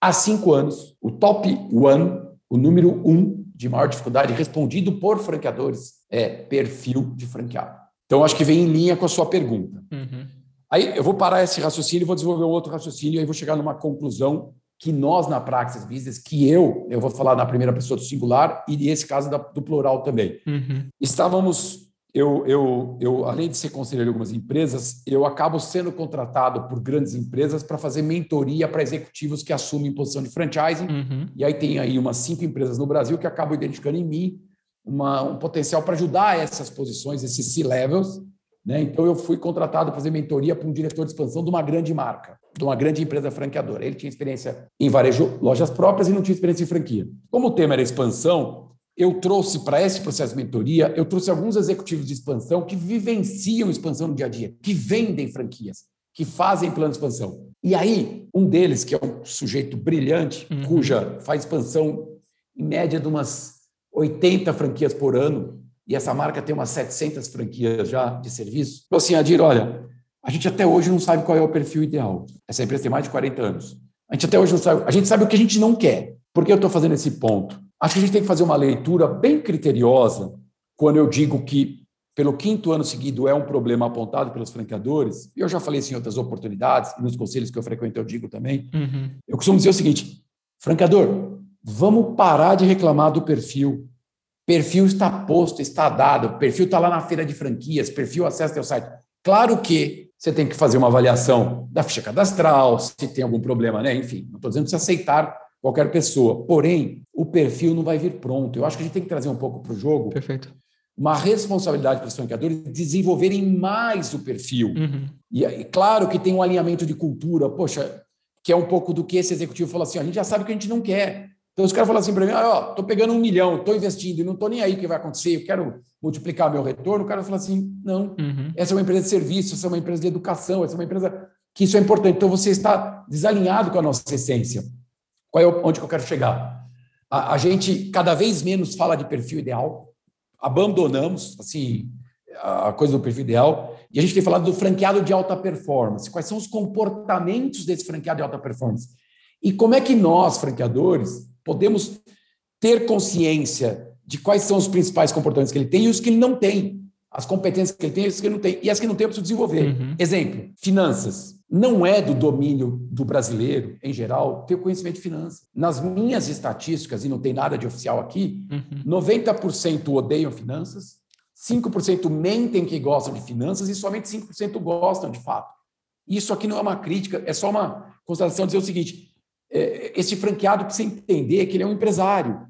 [0.00, 5.94] Há cinco anos, o top one, o número um de maior dificuldade respondido por franqueadores
[6.10, 7.76] é perfil de franqueado.
[8.06, 9.82] Então, acho que vem em linha com a sua pergunta.
[9.92, 10.26] Uhum.
[10.70, 13.56] Aí eu vou parar esse raciocínio e vou desenvolver outro raciocínio e aí vou chegar
[13.56, 17.96] numa conclusão que nós na Praxis Business, que eu, eu vou falar na primeira pessoa
[17.96, 20.38] do singular e nesse caso do plural também.
[20.46, 20.88] Uhum.
[21.00, 26.68] Estávamos, eu, eu, eu, além de ser conselheiro de algumas empresas, eu acabo sendo contratado
[26.68, 30.86] por grandes empresas para fazer mentoria para executivos que assumem posição de franchising.
[30.86, 31.26] Uhum.
[31.34, 34.40] E aí tem aí umas cinco empresas no Brasil que acabam identificando em mim
[34.84, 38.22] uma, um potencial para ajudar essas posições, esses C-levels,
[38.68, 38.82] né?
[38.82, 41.94] Então, eu fui contratado para fazer mentoria para um diretor de expansão de uma grande
[41.94, 43.84] marca, de uma grande empresa franqueadora.
[43.84, 47.08] Ele tinha experiência em varejo, lojas próprias e não tinha experiência em franquia.
[47.30, 51.54] Como o tema era expansão, eu trouxe para esse processo de mentoria, eu trouxe alguns
[51.54, 56.72] executivos de expansão que vivenciam expansão no dia a dia, que vendem franquias, que fazem
[56.72, 57.46] plano de expansão.
[57.62, 60.64] E aí, um deles, que é um sujeito brilhante, uhum.
[60.64, 62.08] cuja faz expansão
[62.56, 63.58] em média de umas
[63.92, 68.98] 80 franquias por ano, e essa marca tem umas 700 franquias já de serviço, falou
[68.98, 69.88] assim, Adir, olha,
[70.24, 72.26] a gente até hoje não sabe qual é o perfil ideal.
[72.46, 73.78] Essa empresa tem mais de 40 anos.
[74.10, 76.16] A gente até hoje não sabe, a gente sabe o que a gente não quer.
[76.32, 77.60] Por que eu estou fazendo esse ponto?
[77.80, 80.34] Acho que a gente tem que fazer uma leitura bem criteriosa
[80.76, 81.82] quando eu digo que
[82.14, 85.92] pelo quinto ano seguido é um problema apontado pelos franqueadores, e eu já falei isso
[85.92, 89.10] em outras oportunidades, e nos conselhos que eu frequento eu digo também, uhum.
[89.28, 90.20] eu costumo dizer o seguinte,
[90.60, 93.88] franqueador, vamos parar de reclamar do perfil,
[94.48, 98.64] Perfil está posto, está dado, perfil está lá na feira de franquias, perfil acessa teu
[98.64, 98.88] site.
[99.22, 103.80] Claro que você tem que fazer uma avaliação da ficha cadastral, se tem algum problema,
[103.80, 103.94] né?
[103.94, 106.44] Enfim, não estou dizendo que você aceitar qualquer pessoa.
[106.44, 108.58] Porém, o perfil não vai vir pronto.
[108.58, 110.10] Eu acho que a gente tem que trazer um pouco para o jogo.
[110.10, 110.52] Perfeito.
[110.96, 114.74] Uma responsabilidade para os franqueadores desenvolverem mais o perfil.
[114.76, 115.06] Uhum.
[115.30, 118.02] E, e claro que tem um alinhamento de cultura, poxa,
[118.42, 120.46] que é um pouco do que esse executivo falou assim: a gente já sabe o
[120.46, 121.30] que a gente não quer.
[121.58, 124.20] Então, os caras falam assim para mim: ah, ó, estou pegando um milhão, estou investindo
[124.20, 127.04] e não estou nem aí o que vai acontecer, eu quero multiplicar meu retorno.
[127.04, 128.52] O cara fala assim: não, uhum.
[128.54, 130.84] essa é uma empresa de serviço, essa é uma empresa de educação, essa é uma
[130.84, 132.14] empresa que isso é importante.
[132.14, 134.62] Então, você está desalinhado com a nossa essência.
[135.32, 136.64] Qual é onde que eu quero chegar?
[137.10, 139.92] A, a gente cada vez menos fala de perfil ideal,
[140.38, 141.90] abandonamos assim
[142.40, 146.08] a coisa do perfil ideal e a gente tem falado do franqueado de alta performance.
[146.08, 148.90] Quais são os comportamentos desse franqueado de alta performance?
[149.42, 151.98] E como é que nós, franqueadores, podemos
[152.60, 156.18] ter consciência de quais são os principais comportamentos que ele tem e os que ele
[156.18, 156.84] não tem.
[157.10, 158.58] As competências que ele tem e os que ele não tem.
[158.62, 159.68] E as que não tem, eu preciso desenvolver.
[159.68, 159.96] Uhum.
[159.98, 161.38] Exemplo, finanças.
[161.50, 165.46] Não é do domínio do brasileiro, em geral, ter conhecimento de finanças.
[165.54, 169.00] Nas minhas estatísticas, e não tem nada de oficial aqui, uhum.
[169.00, 170.96] 90% odeiam finanças,
[171.34, 175.50] 5% mentem que gostam de finanças e somente 5% gostam de fato.
[176.06, 179.07] Isso aqui não é uma crítica, é só uma constatação de dizer o seguinte:
[179.50, 182.46] esse franqueado precisa entender que ele é um empresário,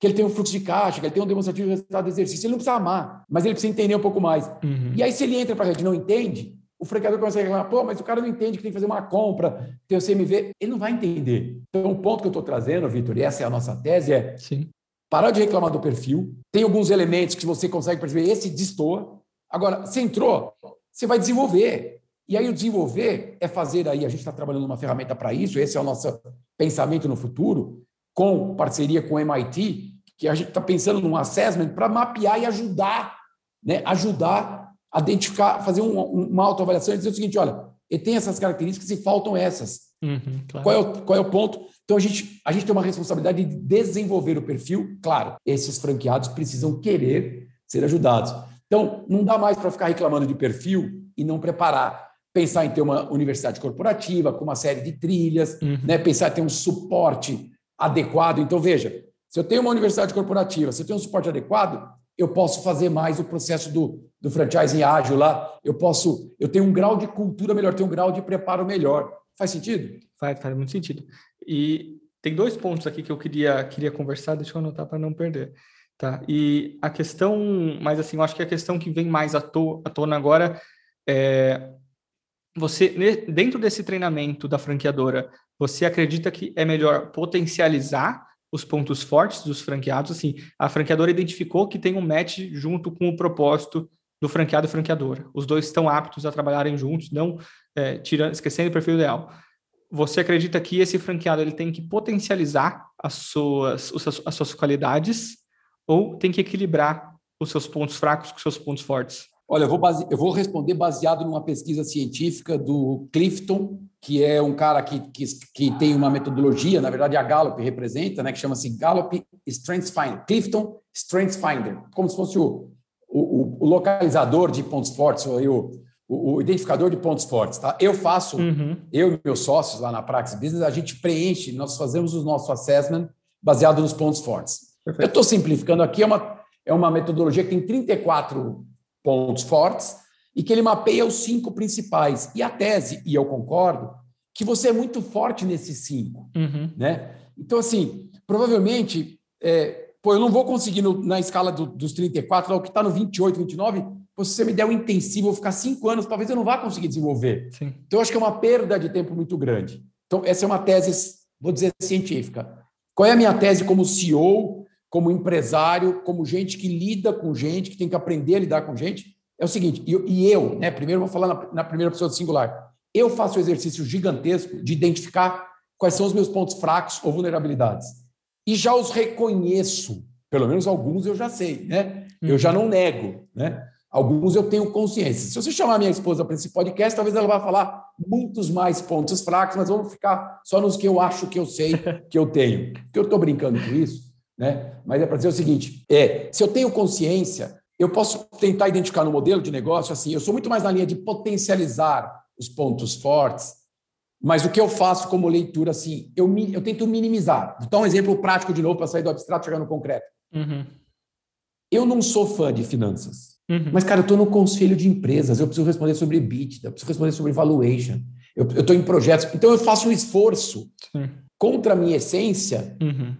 [0.00, 2.10] que ele tem um fluxo de caixa, que ele tem um demonstrativo de resultado do
[2.10, 2.46] exercício.
[2.46, 4.46] Ele não precisa amar, mas ele precisa entender um pouco mais.
[4.62, 4.92] Uhum.
[4.96, 7.42] E aí, se ele entra para a rede e não entende, o franqueador começa a
[7.42, 10.04] reclamar, pô, mas o cara não entende que tem que fazer uma compra, tem o
[10.04, 10.50] CMV.
[10.60, 11.62] Ele não vai entender.
[11.68, 14.36] Então, o ponto que eu estou trazendo, Vitor, e essa é a nossa tese, é
[14.36, 14.68] Sim.
[15.08, 16.34] parar de reclamar do perfil.
[16.50, 19.20] Tem alguns elementos que você consegue perceber, esse destoa.
[19.48, 20.52] Agora, você entrou,
[20.90, 22.01] você vai desenvolver.
[22.28, 25.58] E aí o desenvolver é fazer aí, a gente está trabalhando uma ferramenta para isso,
[25.58, 26.20] esse é o nosso
[26.56, 27.82] pensamento no futuro,
[28.14, 32.46] com parceria com o MIT, que a gente está pensando num assessment para mapear e
[32.46, 33.18] ajudar,
[33.62, 38.16] né, ajudar a identificar, fazer um, uma autoavaliação e dizer o seguinte, olha, ele tem
[38.16, 39.92] essas características e faltam essas.
[40.02, 40.64] Uhum, claro.
[40.64, 41.66] qual, é o, qual é o ponto?
[41.84, 44.96] Então, a gente, a gente tem uma responsabilidade de desenvolver o perfil.
[45.02, 48.32] Claro, esses franqueados precisam querer ser ajudados.
[48.66, 52.80] Então, não dá mais para ficar reclamando de perfil e não preparar pensar em ter
[52.80, 55.78] uma universidade corporativa com uma série de trilhas, uhum.
[55.84, 55.98] né?
[55.98, 58.38] pensar em ter um suporte adequado.
[58.38, 62.28] Então, veja, se eu tenho uma universidade corporativa, se eu tenho um suporte adequado, eu
[62.28, 66.72] posso fazer mais o processo do, do franchising ágil lá, eu posso, eu tenho um
[66.72, 69.12] grau de cultura melhor, tenho um grau de preparo melhor.
[69.36, 69.98] Faz sentido?
[70.18, 71.04] Faz, faz muito sentido.
[71.46, 75.12] E tem dois pontos aqui que eu queria, queria conversar, deixa eu anotar para não
[75.12, 75.52] perder.
[75.98, 76.22] Tá?
[76.28, 77.38] E a questão,
[77.80, 80.60] mas assim, eu acho que a questão que vem mais à, to, à tona agora
[81.08, 81.70] é
[82.56, 82.88] você
[83.28, 89.62] dentro desse treinamento da franqueadora, você acredita que é melhor potencializar os pontos fortes dos
[89.62, 94.66] franqueados, assim, a franqueadora identificou que tem um match junto com o propósito do franqueado
[94.66, 95.26] e franqueadora.
[95.32, 97.38] Os dois estão aptos a trabalharem juntos, não
[97.74, 99.32] é, tirando, esquecendo o perfil ideal.
[99.90, 103.92] Você acredita que esse franqueado ele tem que potencializar as suas,
[104.24, 105.38] as suas qualidades
[105.86, 109.31] ou tem que equilibrar os seus pontos fracos com os seus pontos fortes?
[109.48, 110.06] Olha, eu vou, base...
[110.10, 115.24] eu vou responder baseado numa pesquisa científica do Clifton, que é um cara que, que,
[115.54, 120.24] que tem uma metodologia, na verdade a Gallup representa, né, que chama-se Gallup Strengths Finder,
[120.26, 122.70] Clifton Strengths Finder, como se fosse o,
[123.08, 125.70] o, o localizador de pontos fortes, ou
[126.08, 127.58] o, o, identificador de pontos fortes.
[127.58, 127.76] Tá?
[127.80, 128.76] Eu faço, uhum.
[128.92, 132.50] eu e meus sócios lá na Praxis Business, a gente preenche, nós fazemos o nosso
[132.50, 133.08] assessment
[133.40, 134.72] baseado nos pontos fortes.
[134.84, 135.06] Perfeito.
[135.06, 138.64] Eu estou simplificando aqui, é uma, é uma metodologia que tem 34
[139.02, 139.96] pontos fortes
[140.34, 142.30] e que ele mapeia os cinco principais.
[142.34, 143.90] E a tese, e eu concordo,
[144.34, 146.30] que você é muito forte nesses cinco.
[146.34, 146.70] Uhum.
[146.76, 147.14] Né?
[147.36, 152.54] Então, assim, provavelmente é, pô, eu não vou conseguir no, na escala do, dos 34,
[152.54, 155.88] o que está no 28, 29, se você me der um intensivo, eu ficar cinco
[155.88, 157.48] anos, talvez eu não vá conseguir desenvolver.
[157.52, 157.72] Sim.
[157.86, 159.82] Então, eu acho que é uma perda de tempo muito grande.
[160.06, 162.58] Então, essa é uma tese, vou dizer, científica.
[162.94, 164.61] Qual é a minha tese como CEO,
[164.92, 168.76] como empresário, como gente que lida com gente, que tem que aprender a lidar com
[168.76, 169.16] gente?
[169.40, 172.10] É o seguinte, e eu, e eu né, primeiro vou falar na, na primeira pessoa
[172.10, 177.00] do singular, eu faço o exercício gigantesco de identificar quais são os meus pontos fracos
[177.02, 177.86] ou vulnerabilidades
[178.46, 180.06] e já os reconheço.
[180.30, 182.06] Pelo menos alguns eu já sei, né?
[182.20, 182.60] Eu já uhum.
[182.60, 183.66] não nego, né?
[183.90, 185.30] Alguns eu tenho consciência.
[185.30, 189.22] Se você chamar minha esposa para esse podcast, talvez ela vá falar muitos mais pontos
[189.22, 191.72] fracos, mas vamos ficar só nos que eu acho que eu sei
[192.10, 192.74] que eu tenho.
[192.74, 194.76] Porque eu estou brincando com isso, né?
[194.84, 199.04] Mas é para dizer o seguinte: é, se eu tenho consciência, eu posso tentar identificar
[199.04, 200.12] no modelo de negócio assim.
[200.12, 203.62] Eu sou muito mais na linha de potencializar os pontos fortes
[204.22, 207.56] mas o que eu faço como leitura, assim, eu, eu tento minimizar.
[207.58, 210.06] Vou dar um exemplo prático de novo para sair do abstrato e chegar no concreto.
[210.32, 210.64] Uhum.
[211.72, 213.32] Eu não sou fã de finanças.
[213.50, 213.70] Uhum.
[213.72, 216.88] Mas, cara, eu estou no conselho de empresas, eu preciso responder sobre EBITDA, eu preciso
[216.88, 217.98] responder sobre valuation,
[218.36, 219.26] eu estou em projetos.
[219.34, 221.10] Então, eu faço um esforço Sim.
[221.36, 223.16] contra a minha essência uhum.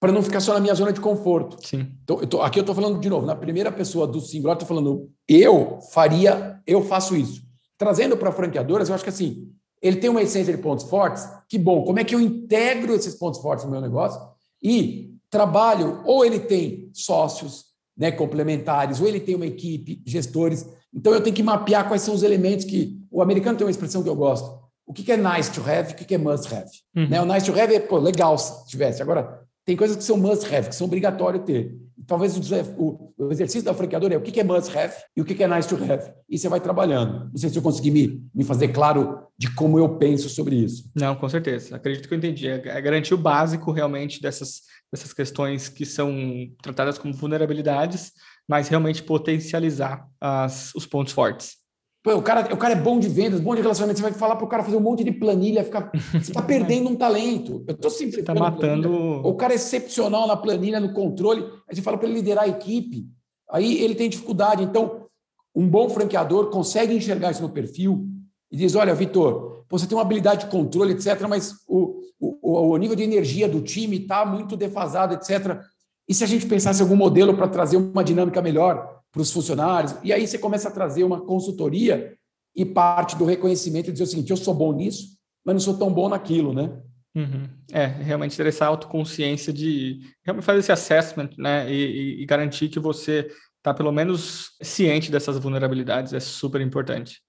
[0.00, 1.58] Para não ficar só na minha zona de conforto.
[1.64, 1.86] Sim.
[2.02, 4.66] Então, eu tô, aqui eu estou falando de novo, na primeira pessoa do singular, estou
[4.66, 7.42] falando, eu faria, eu faço isso.
[7.76, 11.58] Trazendo para franqueadoras, eu acho que assim, ele tem uma essência de pontos fortes, que
[11.58, 14.20] bom, como é que eu integro esses pontos fortes no meu negócio
[14.62, 20.66] e trabalho, ou ele tem sócios né, complementares, ou ele tem uma equipe, gestores.
[20.92, 22.98] Então eu tenho que mapear quais são os elementos que.
[23.12, 24.58] O americano tem uma expressão que eu gosto.
[24.86, 26.70] O que é nice to have e o que é must have.
[26.96, 27.08] Uhum.
[27.08, 27.20] Né?
[27.20, 29.02] O nice to have é pô, legal se tivesse.
[29.02, 31.76] Agora, tem coisas que são must have, que são obrigatórios ter
[32.10, 32.36] talvez
[32.76, 35.46] o, o, exercício da franqueadora é o que é must have e o que é
[35.46, 36.12] nice to have.
[36.28, 37.30] E você vai trabalhando.
[37.30, 40.90] Não sei se eu consegui me, me fazer claro de como eu penso sobre isso.
[40.92, 41.76] Não, com certeza.
[41.76, 42.48] Acredito que eu entendi.
[42.48, 46.12] É, é garantir o básico realmente dessas, dessas questões que são
[46.60, 48.12] tratadas como vulnerabilidades,
[48.48, 51.59] mas realmente potencializar as, os pontos fortes.
[52.02, 53.98] Pô, o, cara, o cara é bom de vendas, bom de relacionamento.
[53.98, 56.88] Você vai falar para o cara fazer um monte de planilha, ficar, você está perdendo
[56.88, 57.62] um talento.
[57.66, 58.20] Eu estou sempre.
[58.20, 58.90] Está matando.
[59.26, 61.42] O cara é excepcional na planilha, no controle.
[61.68, 63.06] Aí você fala para ele liderar a equipe.
[63.50, 64.62] Aí ele tem dificuldade.
[64.62, 65.06] Então,
[65.54, 68.06] um bom franqueador consegue enxergar isso no perfil
[68.50, 72.76] e diz: Olha, Vitor, você tem uma habilidade de controle, etc., mas o, o, o
[72.78, 75.60] nível de energia do time está muito defasado, etc.
[76.08, 78.99] E se a gente pensasse em algum modelo para trazer uma dinâmica melhor?
[79.12, 79.96] Para os funcionários.
[80.02, 82.16] E aí você começa a trazer uma consultoria
[82.54, 85.76] e parte do reconhecimento e dizer o seguinte: eu sou bom nisso, mas não sou
[85.78, 86.80] tão bom naquilo, né?
[87.14, 87.48] Uhum.
[87.72, 91.70] É, realmente ter essa autoconsciência de realmente fazer esse assessment, né?
[91.70, 97.20] E, e, e garantir que você está pelo menos ciente dessas vulnerabilidades é super importante.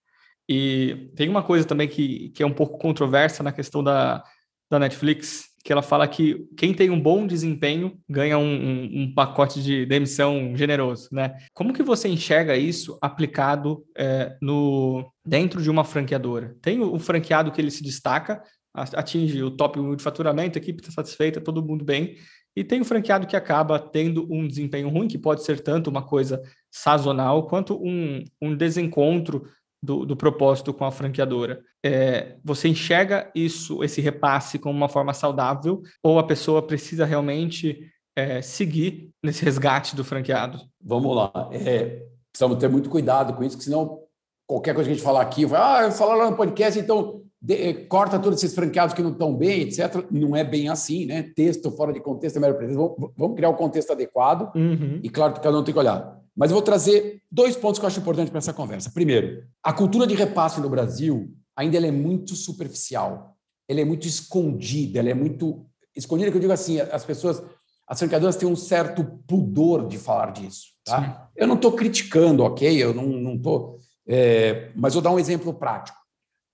[0.47, 4.23] E tem uma coisa também que, que é um pouco controversa na questão da,
[4.69, 9.13] da Netflix, que ela fala que quem tem um bom desempenho ganha um, um, um,
[9.13, 11.35] pacote de demissão generoso, né?
[11.53, 16.55] Como que você enxerga isso aplicado é, no dentro de uma franqueadora?
[16.61, 18.41] Tem o, o, franqueado que ele se destaca,
[18.73, 22.15] atinge o top 1 de faturamento, a equipe está satisfeita, todo mundo bem,
[22.55, 26.01] e tem o franqueado que acaba tendo um desempenho ruim, que pode ser tanto uma
[26.01, 29.43] coisa sazonal quanto um, um desencontro
[29.81, 31.61] do, do propósito com a franqueadora.
[31.83, 37.89] É, você enxerga isso, esse repasse, como uma forma saudável, ou a pessoa precisa realmente
[38.15, 40.59] é, seguir nesse resgate do franqueado?
[40.83, 41.49] Vamos lá.
[41.51, 43.99] É, precisamos ter muito cuidado com isso, porque senão
[44.47, 47.21] qualquer coisa que a gente falar aqui, vai, ah, eu falar lá no podcast, então
[47.41, 50.05] de, eh, corta todos esses franqueados que não estão bem, etc.
[50.11, 51.23] Não é bem assim, né?
[51.23, 54.99] Texto fora de contexto é melhor para vamos, vamos criar o um contexto adequado uhum.
[55.01, 56.20] e claro que cada um tem que olhar.
[56.41, 58.89] Mas eu vou trazer dois pontos que eu acho importantes para essa conversa.
[58.89, 63.37] Primeiro, a cultura de repasse no Brasil ainda é muito superficial,
[63.69, 65.63] ela é muito escondida, ela é muito
[65.95, 67.43] escondida que eu digo assim, as pessoas,
[67.87, 70.69] as franqueadoras têm um certo pudor de falar disso.
[70.83, 71.29] Tá?
[71.35, 72.83] Eu não estou criticando, ok?
[72.83, 73.77] Eu não estou.
[74.07, 75.99] É, mas vou dar um exemplo prático.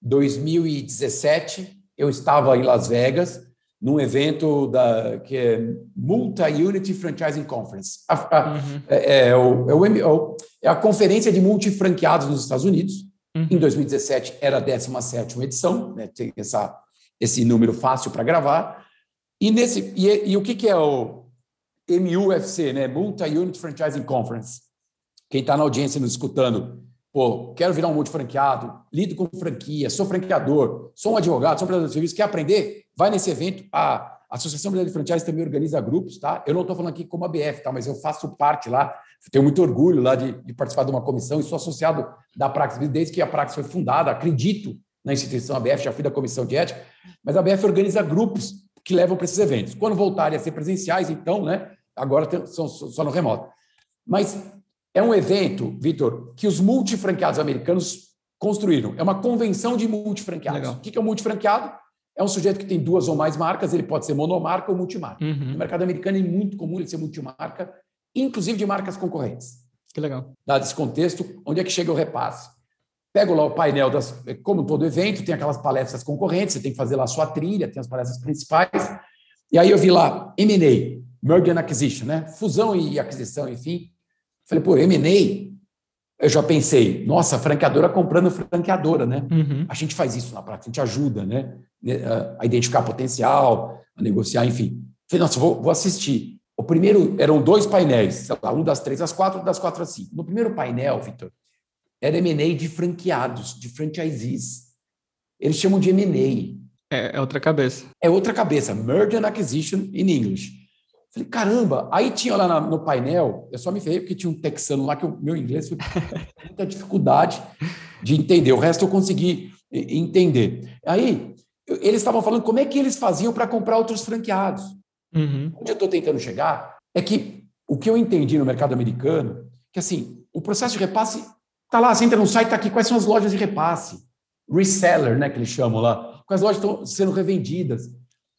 [0.01, 3.46] 2017, eu estava em Las Vegas,
[3.81, 5.59] num evento da, que é
[5.95, 7.99] Multi-Unity Franchising Conference.
[8.07, 8.81] A, a, uhum.
[8.87, 13.05] é, é, o, é, o, é, a conferência de multifranqueados nos Estados Unidos.
[13.35, 13.47] Uhum.
[13.51, 16.75] Em 2017 era a 17 edição, né, tem essa,
[17.19, 18.85] esse número fácil para gravar.
[19.39, 21.25] E, nesse, e, e o que, que é o
[21.89, 22.87] MUFC, né?
[22.87, 24.61] Multi-Unit Franchising Conference?
[25.29, 30.05] Quem está na audiência nos escutando, pô, quero virar um multifranqueado, lido com franquia, sou
[30.05, 32.83] franqueador, sou um advogado, sou um prestador de serviço, quer aprender?
[32.95, 33.63] Vai nesse evento.
[33.71, 36.43] A Associação Brasileira de Franchise também organiza grupos, tá?
[36.45, 37.71] Eu não estou falando aqui como a BF, tá?
[37.71, 38.93] Mas eu faço parte lá,
[39.31, 42.05] tenho muito orgulho lá de, de participar de uma comissão e sou associado
[42.35, 46.11] da Praxis desde que a Praxis foi fundada, acredito na instituição ABF, já fui da
[46.11, 46.83] comissão de ética,
[47.23, 49.73] mas a ABF organiza grupos que levam para esses eventos.
[49.73, 53.49] Quando voltarem a ser presenciais, então, né, agora tem, são só no remoto.
[54.05, 54.41] Mas
[54.97, 58.07] é um evento, Vitor, que os multifranqueados americanos
[58.39, 58.95] construíram.
[58.97, 60.61] É uma convenção de multifranqueados.
[60.61, 60.73] Legal.
[60.75, 61.71] O que é um multifranqueado?
[62.17, 65.23] É um sujeito que tem duas ou mais marcas, ele pode ser monomarca ou multimarca.
[65.23, 65.51] Uhum.
[65.51, 67.71] No mercado americano é muito comum ele ser multimarca,
[68.15, 69.59] inclusive de marcas concorrentes.
[69.93, 70.33] Que legal.
[70.43, 72.49] Dado esse contexto, onde é que chega o repasse?
[73.13, 76.77] Pego lá o painel das, como todo evento, tem aquelas palestras concorrentes, você tem que
[76.77, 78.97] fazer lá a sua trilha, tem as palestras principais.
[79.51, 82.27] E aí eu vi lá M&A, Merger and Acquisition, né?
[82.29, 83.91] Fusão e aquisição, enfim.
[84.47, 85.47] Falei, pô, M&A,
[86.23, 89.27] eu já pensei, nossa, franqueadora comprando franqueadora, né?
[89.29, 89.65] Uhum.
[89.69, 91.57] A gente faz isso na prática, a gente ajuda, né?
[92.39, 94.83] A identificar potencial, a negociar, enfim.
[95.09, 96.37] Falei, nossa, vou, vou assistir.
[96.57, 100.15] O primeiro, eram dois painéis, lá, um das três às quatro, das quatro às cinco.
[100.15, 101.31] No primeiro painel, Vitor,
[102.01, 104.67] era M&A de franqueados, de franchisees.
[105.39, 106.57] Eles chamam de M&A.
[106.95, 107.85] É, é, outra cabeça.
[108.01, 108.73] É outra cabeça.
[108.73, 110.66] Merger and Acquisition in English.
[111.13, 111.89] Falei, caramba.
[111.91, 114.95] Aí tinha lá na, no painel, eu só me ferrei porque tinha um texano lá
[114.95, 115.77] que o meu inglês foi
[116.45, 117.41] muita dificuldade
[118.03, 118.51] de entender.
[118.51, 120.77] O resto eu consegui entender.
[120.85, 121.35] Aí
[121.67, 124.63] eles estavam falando como é que eles faziam para comprar outros franqueados.
[125.13, 125.51] Uhum.
[125.59, 129.79] Onde eu estou tentando chegar é que o que eu entendi no mercado americano, que
[129.79, 131.23] assim, o processo de repasse
[131.69, 134.05] Tá lá, você entra no site, tá aqui quais são as lojas de repasse.
[134.49, 136.23] Reseller, né, que eles chamam lá.
[136.25, 137.89] Quais lojas estão sendo revendidas.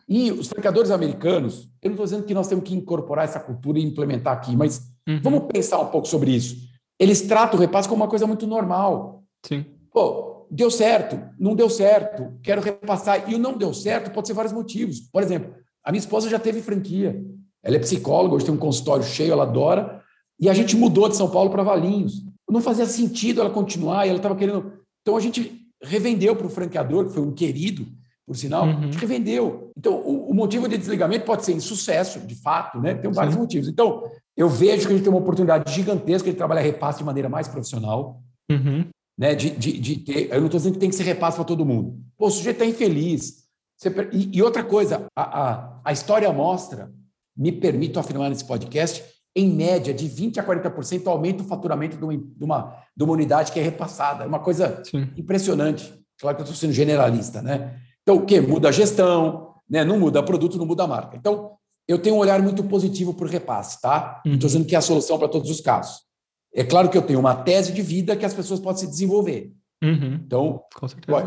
[0.09, 3.78] E os franqueadores americanos, eu não estou dizendo que nós temos que incorporar essa cultura
[3.78, 5.20] e implementar aqui, mas uhum.
[5.22, 6.56] vamos pensar um pouco sobre isso.
[6.98, 9.22] Eles tratam o repasse como uma coisa muito normal.
[9.44, 9.66] Sim.
[9.92, 13.30] Pô, deu certo, não deu certo, quero repassar.
[13.30, 15.00] E o não deu certo pode ser vários motivos.
[15.12, 15.54] Por exemplo,
[15.84, 17.22] a minha esposa já teve franquia.
[17.62, 20.02] Ela é psicóloga, hoje tem um consultório cheio, ela adora.
[20.40, 24.09] E a gente mudou de São Paulo para Valinhos não fazia sentido ela continuar e
[24.09, 24.72] ela estava querendo.
[25.02, 27.86] Então a gente revendeu para o franqueador, que foi um querido,
[28.29, 28.91] por sinal, uhum.
[28.91, 29.72] revendeu.
[29.74, 32.95] Então o, o, motivo de desligamento pode ser insucesso, de fato, né?
[32.95, 33.41] Tem vários Sim.
[33.41, 33.68] motivos.
[33.68, 34.05] Então
[34.37, 37.49] eu vejo que a gente tem uma oportunidade gigantesca de trabalhar repasse de maneira mais
[37.49, 38.20] profissional.
[38.51, 38.85] Uhum.
[39.18, 41.45] Né, de, de, de ter, eu não estou dizendo que tem que ser repasse para
[41.45, 41.99] todo mundo.
[42.16, 43.49] Pô, o sujeito está infeliz.
[43.76, 46.93] Você, e, e, outra coisa, a, a, a história mostra,
[47.37, 49.03] me permito afirmar nesse podcast,
[49.35, 53.12] em média, de 20% a 40% aumenta o faturamento de uma, de uma, de uma
[53.12, 54.22] unidade que é repassada.
[54.22, 55.09] É uma coisa Sim.
[55.16, 55.93] impressionante.
[56.20, 57.76] Claro que eu estou sendo generalista, né?
[58.09, 58.40] Então, o quê?
[58.40, 59.84] Muda a gestão, né?
[59.84, 61.14] não muda produto, não muda a marca.
[61.14, 61.52] Então,
[61.86, 64.22] eu tenho um olhar muito positivo para o repasse, tá?
[64.24, 66.00] Não estou dizendo que é a solução para todos os casos.
[66.54, 69.52] É claro que eu tenho uma tese de vida que as pessoas podem se desenvolver.
[69.84, 70.20] Uhum.
[70.24, 70.62] Então,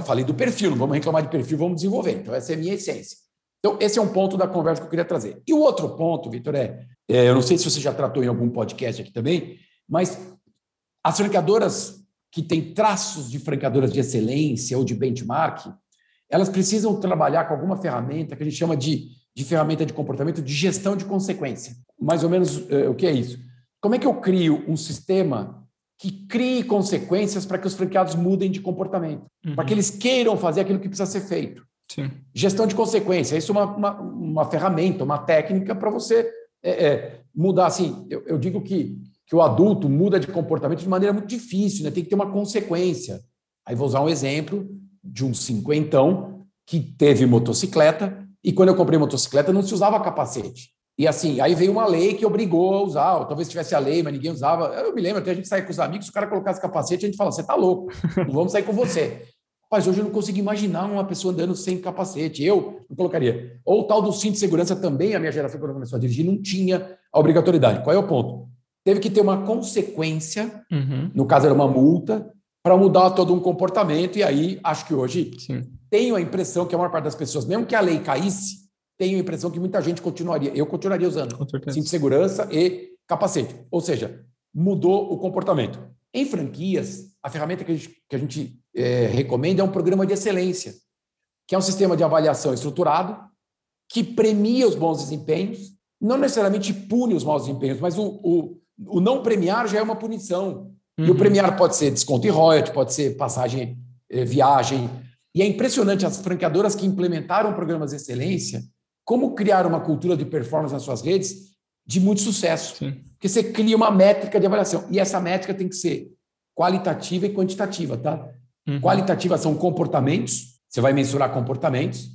[0.03, 2.13] falei do perfil, não vamos reclamar de perfil, vamos desenvolver.
[2.13, 3.15] Então, essa é a minha essência.
[3.59, 5.39] Então, esse é um ponto da conversa que eu queria trazer.
[5.47, 8.27] E o outro ponto, Vitor, é é, eu não sei se você já tratou em
[8.27, 10.17] algum podcast aqui também, mas
[11.03, 12.01] as franqueadoras
[12.31, 15.67] que têm traços de franqueadoras de excelência ou de benchmark,
[16.31, 20.41] elas precisam trabalhar com alguma ferramenta que a gente chama de, de ferramenta de comportamento
[20.41, 21.75] de gestão de consequência.
[21.99, 23.37] Mais ou menos é, o que é isso?
[23.81, 25.67] Como é que eu crio um sistema
[25.99, 29.55] que crie consequências para que os franqueados mudem de comportamento, uhum.
[29.55, 31.63] para que eles queiram fazer aquilo que precisa ser feito?
[31.91, 32.09] Sim.
[32.33, 36.31] Gestão de consequência, isso é uma, uma, uma ferramenta, uma técnica para você
[36.63, 38.07] é, é, mudar assim.
[38.09, 41.91] Eu, eu, digo que, que o adulto muda de comportamento de maneira muito difícil, né?
[41.91, 43.19] tem que ter uma consequência.
[43.67, 44.65] Aí vou usar um exemplo
[45.03, 50.69] de um cinquentão que teve motocicleta e quando eu comprei motocicleta não se usava capacete.
[50.97, 54.03] E assim, aí veio uma lei que obrigou a usar, ou talvez tivesse a lei,
[54.03, 54.65] mas ninguém usava.
[54.75, 57.07] Eu me lembro, até a gente sair com os amigos, o cara colocasse capacete, a
[57.07, 59.25] gente fala, você tá louco, não vamos sair com você.
[59.71, 62.43] Mas hoje eu não consigo imaginar uma pessoa andando sem capacete.
[62.43, 63.57] Eu não colocaria.
[63.63, 66.25] Ou o tal do cinto de segurança também, a minha geração, quando começou a dirigir,
[66.25, 67.81] não tinha a obrigatoriedade.
[67.81, 68.49] Qual é o ponto?
[68.83, 71.09] Teve que ter uma consequência, uhum.
[71.15, 72.29] no caso era uma multa,
[72.63, 74.17] para mudar todo um comportamento.
[74.17, 75.63] E aí, acho que hoje Sim.
[75.89, 79.17] tenho a impressão que a maior parte das pessoas, mesmo que a lei caísse, tenho
[79.17, 81.35] a impressão que muita gente continuaria, eu continuaria usando
[81.71, 83.55] cinto de segurança e capacete.
[83.71, 85.79] Ou seja, mudou o comportamento.
[86.13, 90.05] Em franquias, a ferramenta que a gente, que a gente é, recomenda é um programa
[90.05, 90.73] de excelência,
[91.47, 93.31] que é um sistema de avaliação estruturado
[93.91, 99.01] que premia os bons desempenhos, não necessariamente pune os maus desempenhos, mas o, o, o
[99.01, 100.70] não premiar já é uma punição.
[101.01, 101.07] Uhum.
[101.07, 101.19] E o uhum.
[101.19, 103.77] premiar pode ser desconto em royalty, pode ser passagem,
[104.09, 104.89] eh, viagem.
[105.33, 108.63] E é impressionante as franqueadoras que implementaram programas de excelência,
[109.03, 111.51] como criar uma cultura de performance nas suas redes
[111.85, 112.75] de muito sucesso.
[112.77, 113.01] Sim.
[113.13, 114.85] Porque você cria uma métrica de avaliação.
[114.89, 116.11] E essa métrica tem que ser
[116.55, 118.27] qualitativa e quantitativa, tá?
[118.67, 118.79] Uhum.
[118.79, 122.09] Qualitativa são comportamentos, você vai mensurar comportamentos.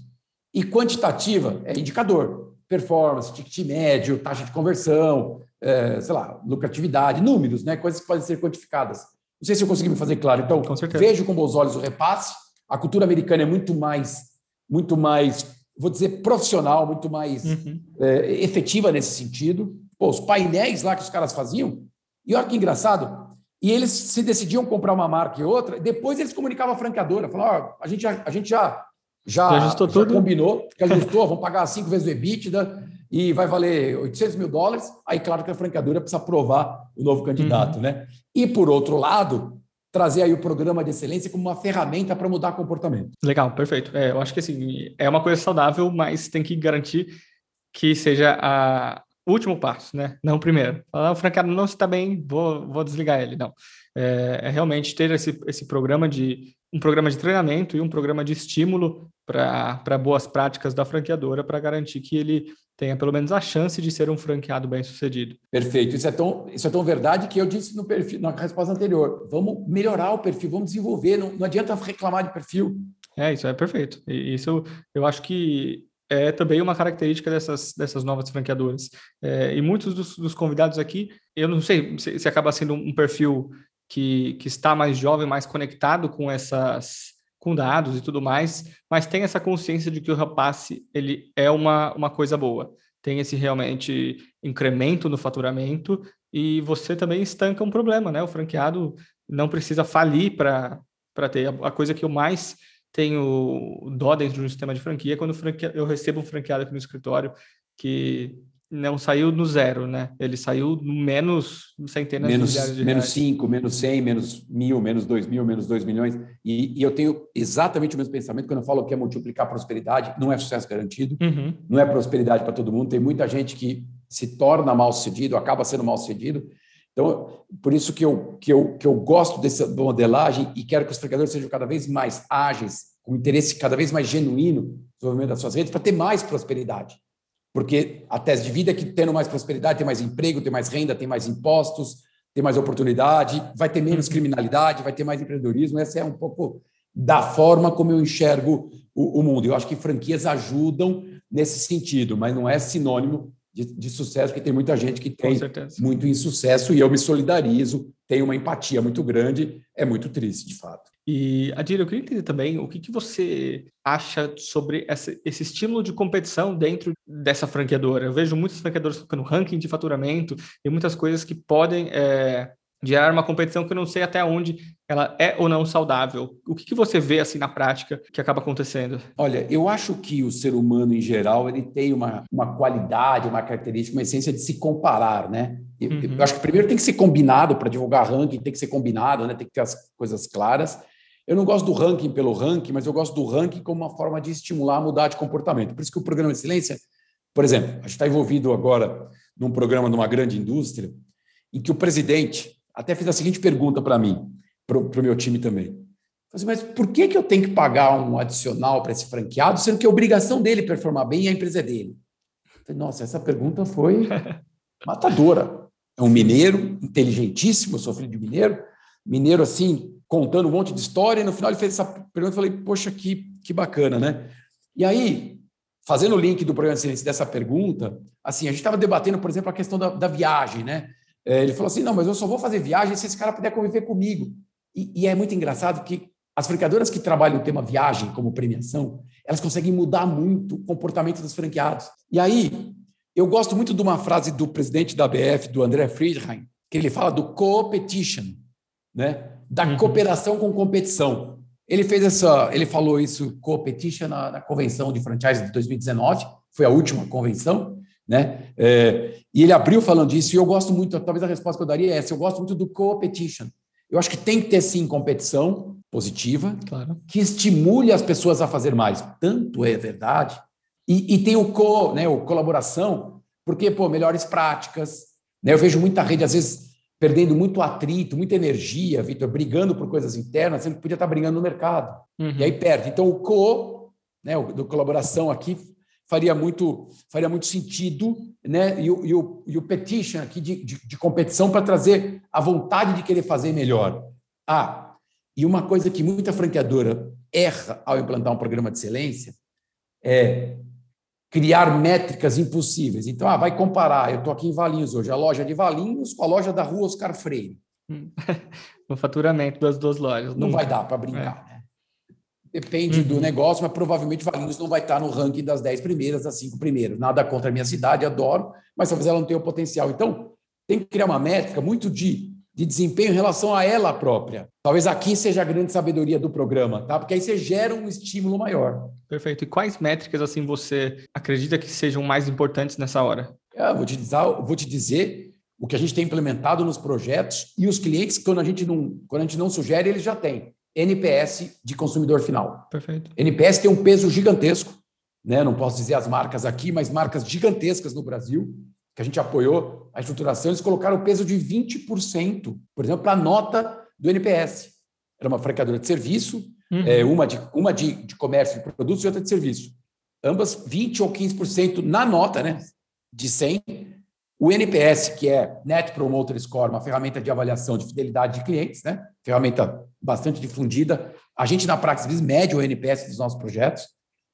[0.55, 2.55] E quantitativa é indicador.
[2.69, 7.77] Performance, ticket médio, taxa de conversão, é, sei lá, lucratividade, números, né?
[7.77, 8.99] Coisas que podem ser quantificadas.
[9.41, 10.43] Não sei se eu consegui me fazer claro.
[10.43, 12.35] Então, com vejo com bons olhos o repasse.
[12.69, 14.23] A cultura americana é muito mais,
[14.69, 17.81] muito mais vou dizer, profissional, muito mais uhum.
[18.01, 19.77] é, efetiva nesse sentido.
[19.99, 21.83] Pô, os painéis lá que os caras faziam,
[22.27, 26.33] e olha que engraçado, e eles se decidiam comprar uma marca e outra, depois eles
[26.33, 28.85] comunicavam a franqueadora, falavam, oh, a gente já, a gente já,
[29.25, 33.97] já, já, já combinou, já ajustou, vamos pagar cinco vezes o EBITDA e vai valer
[33.99, 34.91] 800 mil dólares.
[35.07, 37.83] Aí, claro que a franqueadora precisa aprovar o novo candidato, uhum.
[37.83, 38.07] né?
[38.35, 39.61] E, por outro lado,
[39.93, 43.13] trazer aí o programa de excelência como uma ferramenta para mudar comportamento.
[43.25, 43.97] Legal, perfeito.
[43.97, 47.09] É, eu acho que assim, é uma coisa saudável, mas tem que garantir
[47.73, 50.19] que seja a último passo, né?
[50.23, 50.83] Não o primeiro.
[50.91, 53.37] Falar, o franqueado não está bem, vou, vou desligar ele.
[53.37, 53.53] Não.
[53.97, 58.23] É, é, realmente ter esse, esse programa de um programa de treinamento e um programa
[58.23, 63.41] de estímulo para boas práticas da franqueadora para garantir que ele tenha pelo menos a
[63.41, 65.35] chance de ser um franqueado bem sucedido.
[65.51, 65.97] Perfeito.
[65.97, 69.27] Isso é tão, isso é tão verdade que eu disse no perfil, na resposta anterior.
[69.31, 71.17] Vamos melhorar o perfil, vamos desenvolver.
[71.17, 72.77] Não, não adianta reclamar de perfil.
[73.17, 74.03] É, isso é perfeito.
[74.07, 74.63] E isso
[74.95, 78.91] eu acho que é também uma característica dessas, dessas novas franqueadoras.
[79.23, 82.95] É, e muitos dos, dos, convidados aqui, eu não sei se, se acaba sendo um
[82.95, 83.51] perfil
[83.89, 89.07] que, que está mais jovem, mais conectado com essas com dados e tudo mais, mas
[89.07, 92.75] tem essa consciência de que o repasse ele é uma, uma coisa boa.
[93.01, 98.21] Tem esse realmente incremento no faturamento e você também estanca um problema, né?
[98.21, 98.97] O franqueado
[99.29, 100.81] não precisa falir para
[101.31, 101.47] ter.
[101.47, 102.57] A, a coisa que eu mais
[102.91, 105.37] tenho dó dentro de um sistema de franquia é quando
[105.73, 107.33] eu recebo um franqueado aqui no escritório
[107.79, 108.35] que
[108.71, 110.11] não saiu no zero, né?
[110.19, 114.81] Ele saiu no menos centenas menos, de milhares de Menos 5, menos 100, menos mil,
[114.81, 116.19] menos 2 mil, menos 2 milhões.
[116.45, 120.15] E, e, eu tenho exatamente o mesmo pensamento quando eu falo que é multiplicar prosperidade.
[120.19, 121.55] Não é sucesso garantido, uhum.
[121.69, 122.89] não é prosperidade para todo mundo.
[122.89, 126.45] Tem muita gente que se torna mal sucedido, acaba sendo mal sucedido.
[126.93, 130.93] Então, por isso que eu, que eu, que eu gosto dessa modelagem e quero que
[130.93, 135.29] os franqueadores sejam cada vez mais ágeis, com interesse cada vez mais genuíno no desenvolvimento
[135.29, 136.97] das suas redes, para ter mais prosperidade
[137.57, 140.69] porque a tese de vida é que tendo mais prosperidade, tem mais emprego, tem mais
[140.69, 142.03] renda, tem mais impostos,
[142.35, 145.79] tem mais oportunidade, vai ter menos criminalidade, vai ter mais empreendedorismo.
[145.79, 146.61] Essa é um pouco
[146.95, 149.47] da forma como eu enxergo o, o mundo.
[149.47, 151.03] Eu acho que franquias ajudam
[151.33, 155.41] nesse sentido, mas não é sinônimo de, de sucesso, porque tem muita gente que tem
[155.79, 160.57] muito insucesso e eu me solidarizo, tenho uma empatia muito grande, é muito triste, de
[160.57, 160.91] fato.
[161.09, 165.83] E, Adira, eu queria entender também o que, que você acha sobre essa, esse estímulo
[165.83, 168.05] de competição dentro dessa franqueadora.
[168.05, 172.53] Eu vejo muitos franqueadores colocando ranking de faturamento e muitas coisas que podem é,
[172.83, 174.59] gerar uma competição que eu não sei até onde
[174.89, 176.39] ela é ou não saudável.
[176.47, 179.01] O que, que você vê assim na prática que acaba acontecendo?
[179.17, 183.43] Olha, eu acho que o ser humano em geral ele tem uma, uma qualidade, uma
[183.43, 185.59] característica, uma essência de se comparar, né?
[185.81, 186.15] Eu, uhum.
[186.17, 189.27] eu acho que primeiro tem que ser combinado para divulgar ranking, tem que ser combinado,
[189.27, 189.35] né?
[189.35, 190.79] Tem que ter as coisas claras.
[191.27, 194.21] Eu não gosto do ranking pelo ranking, mas eu gosto do ranking como uma forma
[194.21, 195.75] de estimular a mudar de comportamento.
[195.75, 196.79] Por isso que o programa de excelência,
[197.35, 200.91] por exemplo, a gente está envolvido agora num programa numa grande indústria
[201.53, 204.31] em que o presidente até fez a seguinte pergunta para mim,
[204.67, 205.83] para o meu time também.
[206.33, 209.79] Assim, mas por que, que eu tenho que pagar um adicional para esse franqueado, sendo
[209.79, 211.97] que é obrigação dele performar bem e a empresa é dele?
[212.67, 214.07] Falei, Nossa, essa pergunta foi
[214.87, 215.67] matadora.
[215.99, 218.63] É um mineiro inteligentíssimo, eu sou filho de mineiro,
[219.05, 222.37] mineiro assim, contando um monte de história, e no final ele fez essa pergunta e
[222.37, 224.29] falei, poxa, que, que bacana, né?
[224.77, 225.41] E aí,
[225.87, 229.31] fazendo o link do programa de silêncio dessa pergunta, assim, a gente estava debatendo, por
[229.31, 230.91] exemplo, a questão da, da viagem, né?
[231.27, 233.51] É, ele falou assim: não, mas eu só vou fazer viagem se esse cara puder
[233.51, 234.33] conviver comigo.
[234.75, 239.01] E, e é muito engraçado que as franqueadoras que trabalham o tema viagem como premiação,
[239.27, 241.89] elas conseguem mudar muito o comportamento dos franqueados.
[242.13, 242.75] E aí,
[243.15, 246.91] eu gosto muito de uma frase do presidente da BF, do André Friedheim, que ele
[246.91, 248.25] fala do competition,
[248.95, 249.33] né?
[249.51, 249.77] da uhum.
[249.77, 251.39] cooperação com competição.
[251.67, 256.67] Ele fez essa, ele falou isso competition na, na convenção de franchise de 2019, foi
[256.67, 257.76] a última convenção,
[258.09, 258.51] né?
[258.57, 261.67] É, e ele abriu falando disso, e eu gosto muito, talvez a resposta que eu
[261.67, 263.47] daria é essa, eu gosto muito do competition.
[263.91, 267.01] Eu acho que tem que ter, sim, competição positiva, claro.
[267.07, 269.05] que estimule as pessoas a fazer mais.
[269.21, 270.41] Tanto é verdade.
[270.89, 275.07] E, e tem o co, né, o colaboração, porque, pô, melhores práticas.
[275.43, 275.53] Né?
[275.53, 280.17] Eu vejo muita rede, às vezes, perdendo muito atrito, muita energia, Vitor, brigando por coisas
[280.17, 282.01] internas, sendo que podia estar brigando no mercado.
[282.19, 282.35] Uhum.
[282.39, 282.89] E aí perde.
[282.89, 283.93] Então, o co,
[284.25, 285.57] né, o, do colaboração aqui,
[286.09, 288.81] faria muito, faria muito sentido, né?
[288.81, 292.41] E o, e o, e o petition aqui de, de, de competição para trazer a
[292.41, 294.05] vontade de querer fazer melhor.
[294.49, 294.95] Ah,
[295.37, 299.35] e uma coisa que muita franqueadora erra ao implantar um programa de excelência
[300.03, 300.57] é
[301.31, 303.07] criar métricas impossíveis.
[303.07, 306.25] Então, ah, vai comparar, eu estou aqui em Valinhos hoje, a loja de Valinhos com
[306.25, 307.59] a loja da rua Oscar Freire.
[308.89, 310.35] no faturamento das duas lojas.
[310.35, 311.55] Não vai dar para brincar, é.
[311.55, 311.56] né?
[312.59, 313.07] Depende uhum.
[313.07, 316.59] do negócio, mas provavelmente Valinhos não vai estar no ranking das 10 primeiras, das 5
[316.59, 316.99] primeiras.
[316.99, 319.91] Nada contra a minha cidade, adoro, mas talvez ela não tenha o potencial.
[319.91, 320.33] Então,
[320.67, 324.49] tem que criar uma métrica muito de, de desempenho em relação a ela própria.
[324.63, 326.99] Talvez aqui seja a grande sabedoria do programa, tá?
[326.99, 328.89] Porque aí você gera um estímulo maior.
[329.07, 329.45] Perfeito.
[329.45, 333.37] E quais métricas assim você acredita que sejam mais importantes nessa hora?
[333.55, 335.31] É, vou te dizer, vou te dizer
[335.61, 338.99] o que a gente tem implementado nos projetos e os clientes, quando a gente não,
[339.07, 340.55] quando a gente não sugere, eles já têm.
[340.77, 342.69] NPS de consumidor final.
[342.71, 343.11] Perfeito.
[343.17, 344.75] NPS tem um peso gigantesco,
[345.25, 345.43] né?
[345.43, 348.55] Não posso dizer as marcas aqui, mas marcas gigantescas no Brasil,
[348.95, 353.13] que a gente apoiou a estruturação, eles colocaram o peso de 20%, por exemplo, para
[353.13, 354.71] a nota do NPS.
[355.19, 356.87] Era uma franqueadora de serviço, uhum.
[356.87, 359.71] é, uma, de, uma de, de comércio de produtos e outra de serviço.
[360.23, 362.59] Ambas 20% ou 15% na nota, né?
[363.13, 363.63] De 100
[364.39, 368.83] o NPS, que é Net Promoter Score, uma ferramenta de avaliação de fidelidade de clientes,
[368.83, 369.03] né?
[369.25, 371.13] ferramenta bastante difundida.
[371.37, 373.89] A gente, na Praxis, mede o NPS dos nossos projetos.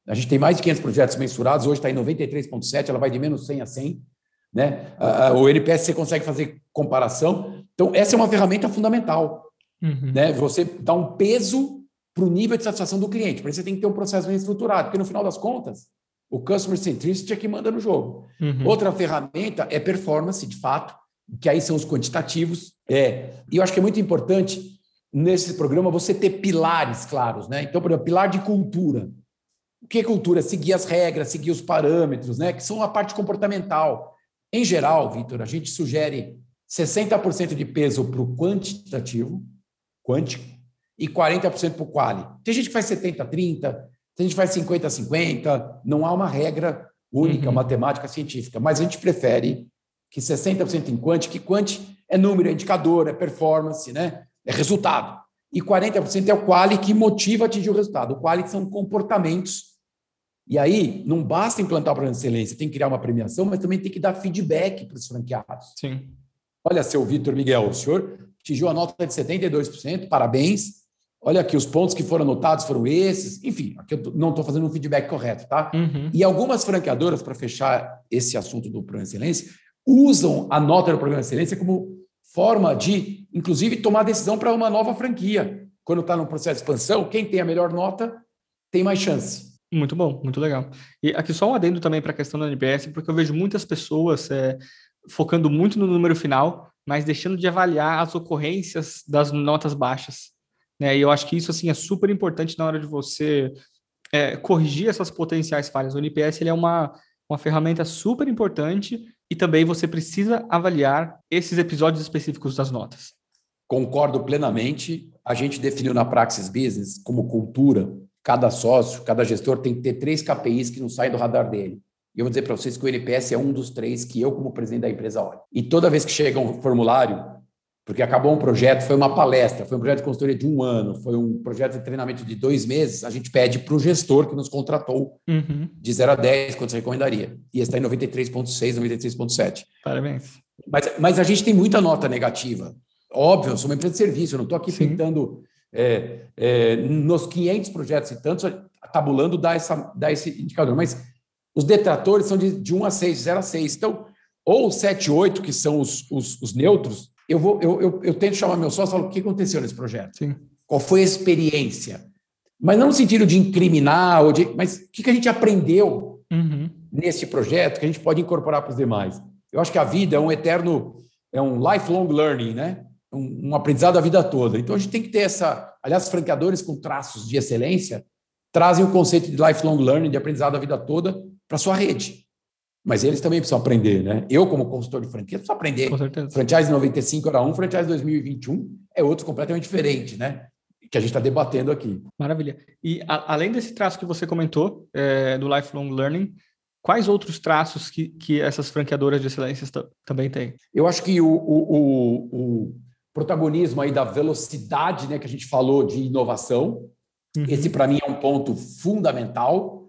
[0.09, 3.19] A gente tem mais de 500 projetos mensurados, hoje está em 93,7, ela vai de
[3.19, 4.03] menos 100 a 100.
[4.53, 4.87] Né?
[5.37, 7.65] O NPS você consegue fazer comparação.
[7.75, 9.45] Então, essa é uma ferramenta fundamental.
[9.81, 10.13] Uhum.
[10.13, 10.33] Né?
[10.33, 11.81] Você dá um peso
[12.15, 13.41] para o nível de satisfação do cliente.
[13.41, 15.87] Por isso, você tem que ter um processo bem estruturado, porque no final das contas,
[16.33, 18.27] o customer centricity é que manda no jogo.
[18.41, 18.67] Uhum.
[18.67, 20.95] Outra ferramenta é performance, de fato,
[21.39, 22.73] que aí são os quantitativos.
[22.89, 24.81] É, e eu acho que é muito importante
[25.13, 27.63] nesse programa você ter pilares claros, né?
[27.65, 29.11] Então, por exemplo, pilar de cultura.
[29.83, 30.41] O que é cultura?
[30.41, 32.51] Seguir as regras, seguir os parâmetros, né?
[32.55, 34.17] Que são a parte comportamental.
[34.51, 39.45] Em geral, Vitor, a gente sugere 60% de peso para o quantitativo,
[40.03, 40.45] quântico,
[40.99, 42.27] e 40% para o quali.
[42.43, 46.13] Tem gente que faz 70, 30, se a gente faz 50 a 50, não há
[46.13, 47.55] uma regra única, uhum.
[47.55, 49.69] matemática, científica, mas a gente prefere
[50.11, 54.25] que 60% em quant, que quant é número, é indicador, é performance, né?
[54.45, 55.21] é resultado.
[55.53, 58.15] E 40% é o quali que motiva a atingir o resultado.
[58.15, 59.73] O quali são comportamentos.
[60.49, 63.59] E aí, não basta implantar o programa de excelência, tem que criar uma premiação, mas
[63.59, 65.73] também tem que dar feedback para os franqueados.
[65.79, 66.09] Sim.
[66.65, 70.82] Olha, seu Vitor Miguel, o senhor atingiu a nota de 72%, parabéns
[71.23, 73.43] olha aqui, os pontos que foram anotados foram esses.
[73.45, 75.71] Enfim, aqui eu não estou fazendo um feedback correto, tá?
[75.73, 76.11] Uhum.
[76.13, 79.51] E algumas franqueadoras, para fechar esse assunto do Programa de Excelência,
[79.87, 81.97] usam a nota do Programa de Excelência como
[82.35, 85.69] forma de, inclusive, tomar decisão para uma nova franquia.
[85.85, 88.15] Quando está no processo de expansão, quem tem a melhor nota
[88.71, 89.53] tem mais chance.
[89.73, 90.71] Muito bom, muito legal.
[91.03, 93.65] E aqui só um adendo também para a questão do NPS, porque eu vejo muitas
[93.65, 94.59] pessoas é,
[95.09, 100.32] focando muito no número final, mas deixando de avaliar as ocorrências das notas baixas.
[100.83, 100.97] Né?
[100.97, 103.53] E eu acho que isso assim é super importante na hora de você
[104.13, 105.95] é, corrigir essas potenciais falhas.
[105.95, 106.93] O NPS ele é uma,
[107.31, 113.13] uma ferramenta super importante e também você precisa avaliar esses episódios específicos das notas.
[113.69, 115.09] Concordo plenamente.
[115.25, 117.89] A gente definiu na Praxis Business como cultura,
[118.25, 121.81] cada sócio, cada gestor tem que ter três KPIs que não saem do radar dele.
[122.13, 124.33] E eu vou dizer para vocês que o NPS é um dos três que eu,
[124.33, 125.39] como presidente da empresa, olho.
[125.53, 127.25] E toda vez que chega um formulário,
[127.85, 130.95] porque acabou um projeto, foi uma palestra, foi um projeto de consultoria de um ano,
[131.03, 134.37] foi um projeto de treinamento de dois meses, a gente pede para o gestor que
[134.37, 135.69] nos contratou uhum.
[135.75, 137.37] de 0 a 10, quanto você recomendaria.
[137.53, 139.65] E está em 93,6, 93,7.
[139.85, 140.39] Parabéns.
[140.71, 142.75] Mas, mas a gente tem muita nota negativa.
[143.13, 144.91] Óbvio, eu sou uma empresa de serviço, eu não estou aqui Sim.
[144.91, 148.51] tentando, é, é, nos 500 projetos e tantos,
[148.93, 150.77] tabulando, dar, essa, dar esse indicador.
[150.77, 151.03] Mas
[151.53, 153.77] os detratores são de, de 1 a 6, de 0 a 6.
[153.77, 154.07] Então,
[154.45, 158.37] ou 7, 8, que são os, os, os neutros, eu, vou, eu, eu, eu tento
[158.37, 160.19] chamar meu sócio e falo, o que aconteceu nesse projeto?
[160.19, 160.37] Sim.
[160.67, 162.05] Qual foi a experiência?
[162.61, 166.23] Mas não no sentido de incriminar, ou de, mas o que, que a gente aprendeu
[166.31, 166.69] uhum.
[166.93, 169.21] nesse projeto que a gente pode incorporar para os demais?
[169.51, 170.97] Eu acho que a vida é um eterno,
[171.33, 172.85] é um lifelong learning, né?
[173.11, 174.59] Um, um aprendizado a vida toda.
[174.59, 175.75] Então a gente tem que ter essa.
[175.83, 178.05] Aliás, franqueadores com traços de excelência
[178.53, 181.19] trazem o conceito de lifelong learning, de aprendizado a vida toda,
[181.49, 182.27] para sua rede.
[182.85, 184.27] Mas eles também precisam aprender, né?
[184.29, 185.89] Eu, como consultor de franquia, preciso aprender.
[185.89, 186.31] Com certeza.
[186.31, 190.47] Franchise 95 era um, franchise 2021 é outro completamente diferente, né?
[190.91, 192.03] Que a gente está debatendo aqui.
[192.19, 192.59] Maravilha.
[192.83, 196.35] E a, além desse traço que você comentou, é, do lifelong learning,
[196.83, 199.67] quais outros traços que, que essas franqueadoras de excelência
[200.05, 200.55] também têm?
[200.75, 202.75] Eu acho que o, o, o, o,
[203.15, 206.89] protagonismo aí da velocidade, né, que a gente falou de inovação,
[207.37, 207.45] uhum.
[207.49, 209.87] esse para mim é um ponto fundamental.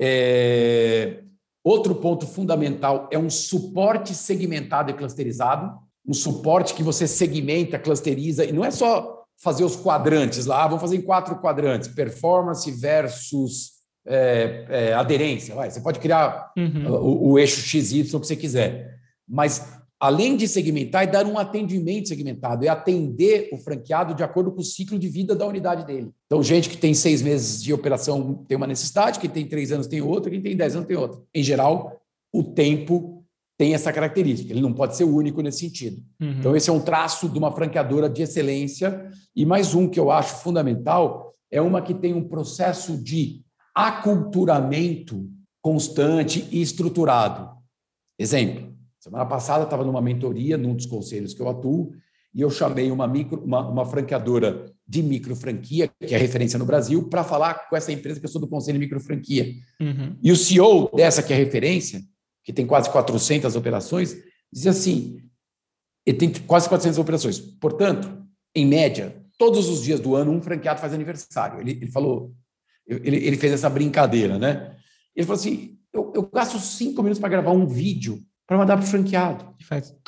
[0.00, 1.22] É
[1.62, 8.44] Outro ponto fundamental é um suporte segmentado e clusterizado, um suporte que você segmenta, clusteriza,
[8.44, 12.70] e não é só fazer os quadrantes lá, ah, vamos fazer em quatro quadrantes, performance
[12.70, 13.72] versus
[14.06, 15.54] é, é, aderência.
[15.54, 15.70] Vai.
[15.70, 16.90] Você pode criar uhum.
[16.90, 18.98] o, o eixo XY que você quiser,
[19.28, 24.50] mas além de segmentar, é dar um atendimento segmentado, é atender o franqueado de acordo
[24.50, 26.10] com o ciclo de vida da unidade dele.
[26.24, 29.86] Então, gente que tem seis meses de operação tem uma necessidade, quem tem três anos
[29.86, 31.20] tem outra, quem tem dez anos tem outra.
[31.34, 32.00] Em geral,
[32.32, 33.22] o tempo
[33.58, 36.02] tem essa característica, ele não pode ser único nesse sentido.
[36.18, 36.36] Uhum.
[36.38, 39.10] Então, esse é um traço de uma franqueadora de excelência.
[39.36, 43.42] E mais um que eu acho fundamental é uma que tem um processo de
[43.74, 45.28] aculturamento
[45.60, 47.50] constante e estruturado.
[48.18, 48.69] Exemplo,
[49.00, 51.92] Semana passada estava numa mentoria num dos conselhos que eu atuo
[52.34, 56.66] e eu chamei uma, micro, uma, uma franqueadora de micro franquia, que é referência no
[56.66, 59.54] Brasil, para falar com essa empresa que eu sou do conselho de micro franquia.
[59.80, 60.16] Uhum.
[60.22, 62.02] E o CEO dessa que é referência,
[62.44, 64.16] que tem quase 400 operações,
[64.52, 65.22] dizia assim,
[66.04, 67.40] ele tem quase 400 operações.
[67.40, 68.22] Portanto,
[68.54, 71.60] em média, todos os dias do ano, um franqueado faz aniversário.
[71.60, 72.34] Ele, ele falou,
[72.86, 74.76] ele, ele fez essa brincadeira, né?
[75.16, 78.84] Ele falou assim, eu, eu gasto cinco minutos para gravar um vídeo para mandar para
[78.84, 79.44] o franqueado.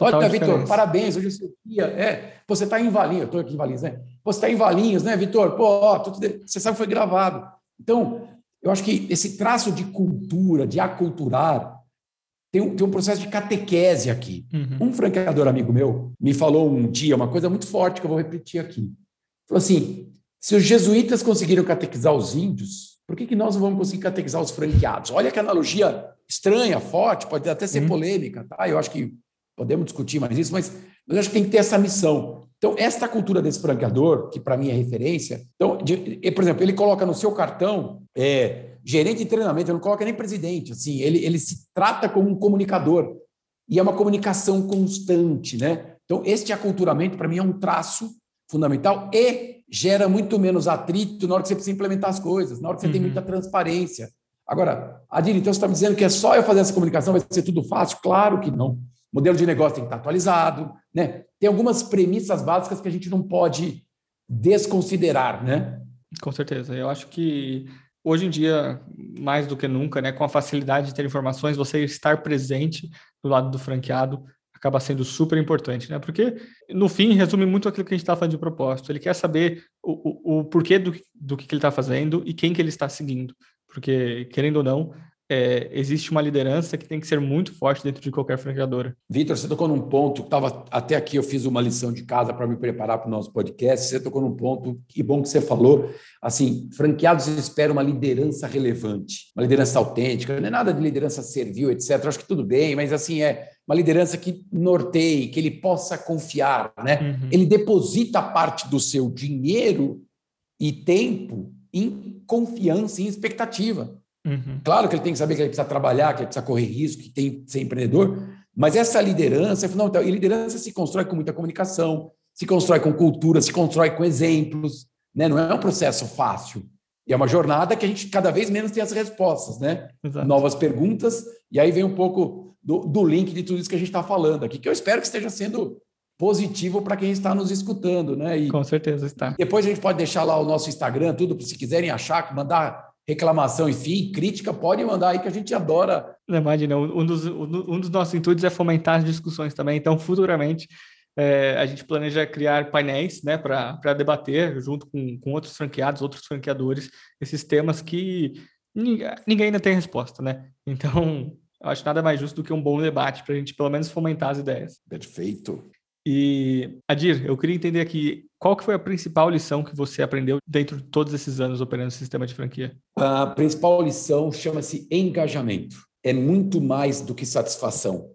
[0.01, 1.85] Olha, Vitor, parabéns, hoje é seu dia.
[1.85, 4.01] É, você está em Valinhos, eu estou aqui em Valinhos, né?
[4.25, 5.53] Você está em Valinhos, né, Vitor?
[5.53, 7.49] Pô, ó, tudo, você sabe que foi gravado.
[7.81, 8.27] Então,
[8.61, 11.79] eu acho que esse traço de cultura, de aculturar,
[12.51, 14.45] tem um, tem um processo de catequese aqui.
[14.53, 14.89] Uhum.
[14.89, 18.19] Um franqueador amigo meu me falou um dia uma coisa muito forte que eu vou
[18.19, 18.93] repetir aqui.
[19.49, 23.79] Falou assim: se os jesuítas conseguiram catequizar os índios, por que, que nós não vamos
[23.79, 25.13] conseguir catequizar os franqueados?
[25.13, 27.89] Olha que analogia estranha, forte, pode até ser uhum.
[27.89, 28.69] polêmica, tá?
[28.69, 29.15] Eu acho que
[29.57, 30.73] podemos discutir mais isso, mas,
[31.07, 32.49] mas eu acho que tem que ter essa missão.
[32.57, 35.97] Então, esta cultura desse franqueador, que para mim é referência, então, de,
[36.31, 40.15] por exemplo, ele coloca no seu cartão é, gerente de treinamento, ele não coloca nem
[40.15, 43.17] presidente, assim, ele, ele se trata como um comunicador
[43.69, 45.97] e é uma comunicação constante, né?
[46.05, 48.11] Então, este aculturamento, para mim, é um traço
[48.51, 52.69] fundamental e gera muito menos atrito na hora que você precisa implementar as coisas, na
[52.69, 52.93] hora que você uhum.
[52.93, 54.11] tem muita transparência.
[54.47, 57.23] Agora, Adil, então você está me dizendo que é só eu fazer essa comunicação, vai
[57.31, 57.99] ser tudo fácil?
[58.03, 58.71] Claro que não.
[59.13, 61.25] O modelo de negócio tem que estar atualizado, né?
[61.39, 63.85] Tem algumas premissas básicas que a gente não pode
[64.29, 65.81] desconsiderar, né?
[66.21, 66.75] Com certeza.
[66.75, 67.67] Eu acho que
[68.03, 68.81] hoje em dia,
[69.19, 72.89] mais do que nunca, né, com a facilidade de ter informações, você estar presente
[73.23, 74.25] do lado do franqueado
[74.55, 75.99] acaba sendo super importante, né?
[75.99, 76.37] Porque,
[76.71, 78.93] no fim, resume muito aquilo que a gente está falando de propósito.
[78.93, 82.53] Ele quer saber o, o, o porquê do, do que ele está fazendo e quem
[82.53, 83.35] que ele está seguindo
[83.73, 84.93] porque, querendo ou não,
[85.33, 88.95] é, existe uma liderança que tem que ser muito forte dentro de qualquer franqueadora.
[89.09, 92.35] Vitor, você tocou num ponto que estava até aqui, eu fiz uma lição de casa
[92.35, 93.89] para me preparar para o nosso podcast.
[93.89, 95.91] Você tocou num ponto, que bom que você falou.
[96.21, 101.71] Assim, franqueados esperam uma liderança relevante, uma liderança autêntica, não é nada de liderança servil,
[101.71, 101.99] etc.
[102.03, 105.97] Eu acho que tudo bem, mas assim, é uma liderança que norteie, que ele possa
[105.97, 106.99] confiar, né?
[107.01, 107.29] Uhum.
[107.33, 110.03] Ele deposita parte do seu dinheiro
[110.61, 113.97] e tempo em confiança, em expectativa.
[114.27, 114.61] Uhum.
[114.63, 117.03] Claro que ele tem que saber que ele precisa trabalhar, que ele precisa correr risco,
[117.03, 118.23] que tem que ser empreendedor,
[118.55, 120.03] mas essa liderança é fundamental.
[120.03, 124.87] E liderança se constrói com muita comunicação, se constrói com cultura, se constrói com exemplos.
[125.15, 125.29] Né?
[125.29, 126.65] Não é um processo fácil.
[127.07, 129.89] E é uma jornada que a gente cada vez menos tem as respostas, né?
[130.05, 130.27] Exato.
[130.27, 133.79] Novas perguntas, e aí vem um pouco do, do link de tudo isso que a
[133.79, 135.79] gente está falando aqui, que eu espero que esteja sendo
[136.23, 138.39] positivo para quem está nos escutando, né?
[138.39, 139.31] E Com certeza está.
[139.37, 143.69] Depois a gente pode deixar lá o nosso Instagram, tudo, se quiserem achar, mandar reclamação,
[143.69, 146.15] enfim, crítica, pode mandar aí que a gente adora.
[146.29, 150.69] Não, imagina, um dos, um dos nossos intuitos é fomentar as discussões também, então futuramente
[151.19, 156.25] é, a gente planeja criar painéis né, para debater junto com, com outros franqueados, outros
[156.25, 156.89] franqueadores,
[157.21, 158.35] esses temas que
[158.73, 160.51] ninguém, ninguém ainda tem resposta, né?
[160.65, 163.71] Então, eu acho nada mais justo do que um bom debate para a gente pelo
[163.71, 164.81] menos fomentar as ideias.
[164.89, 165.69] Perfeito.
[166.07, 170.39] E, Adir, eu queria entender aqui, qual que foi a principal lição que você aprendeu
[170.47, 172.77] dentro de todos esses anos operando o sistema de franquia?
[172.97, 175.77] A principal lição chama-se engajamento.
[176.03, 178.11] É muito mais do que satisfação.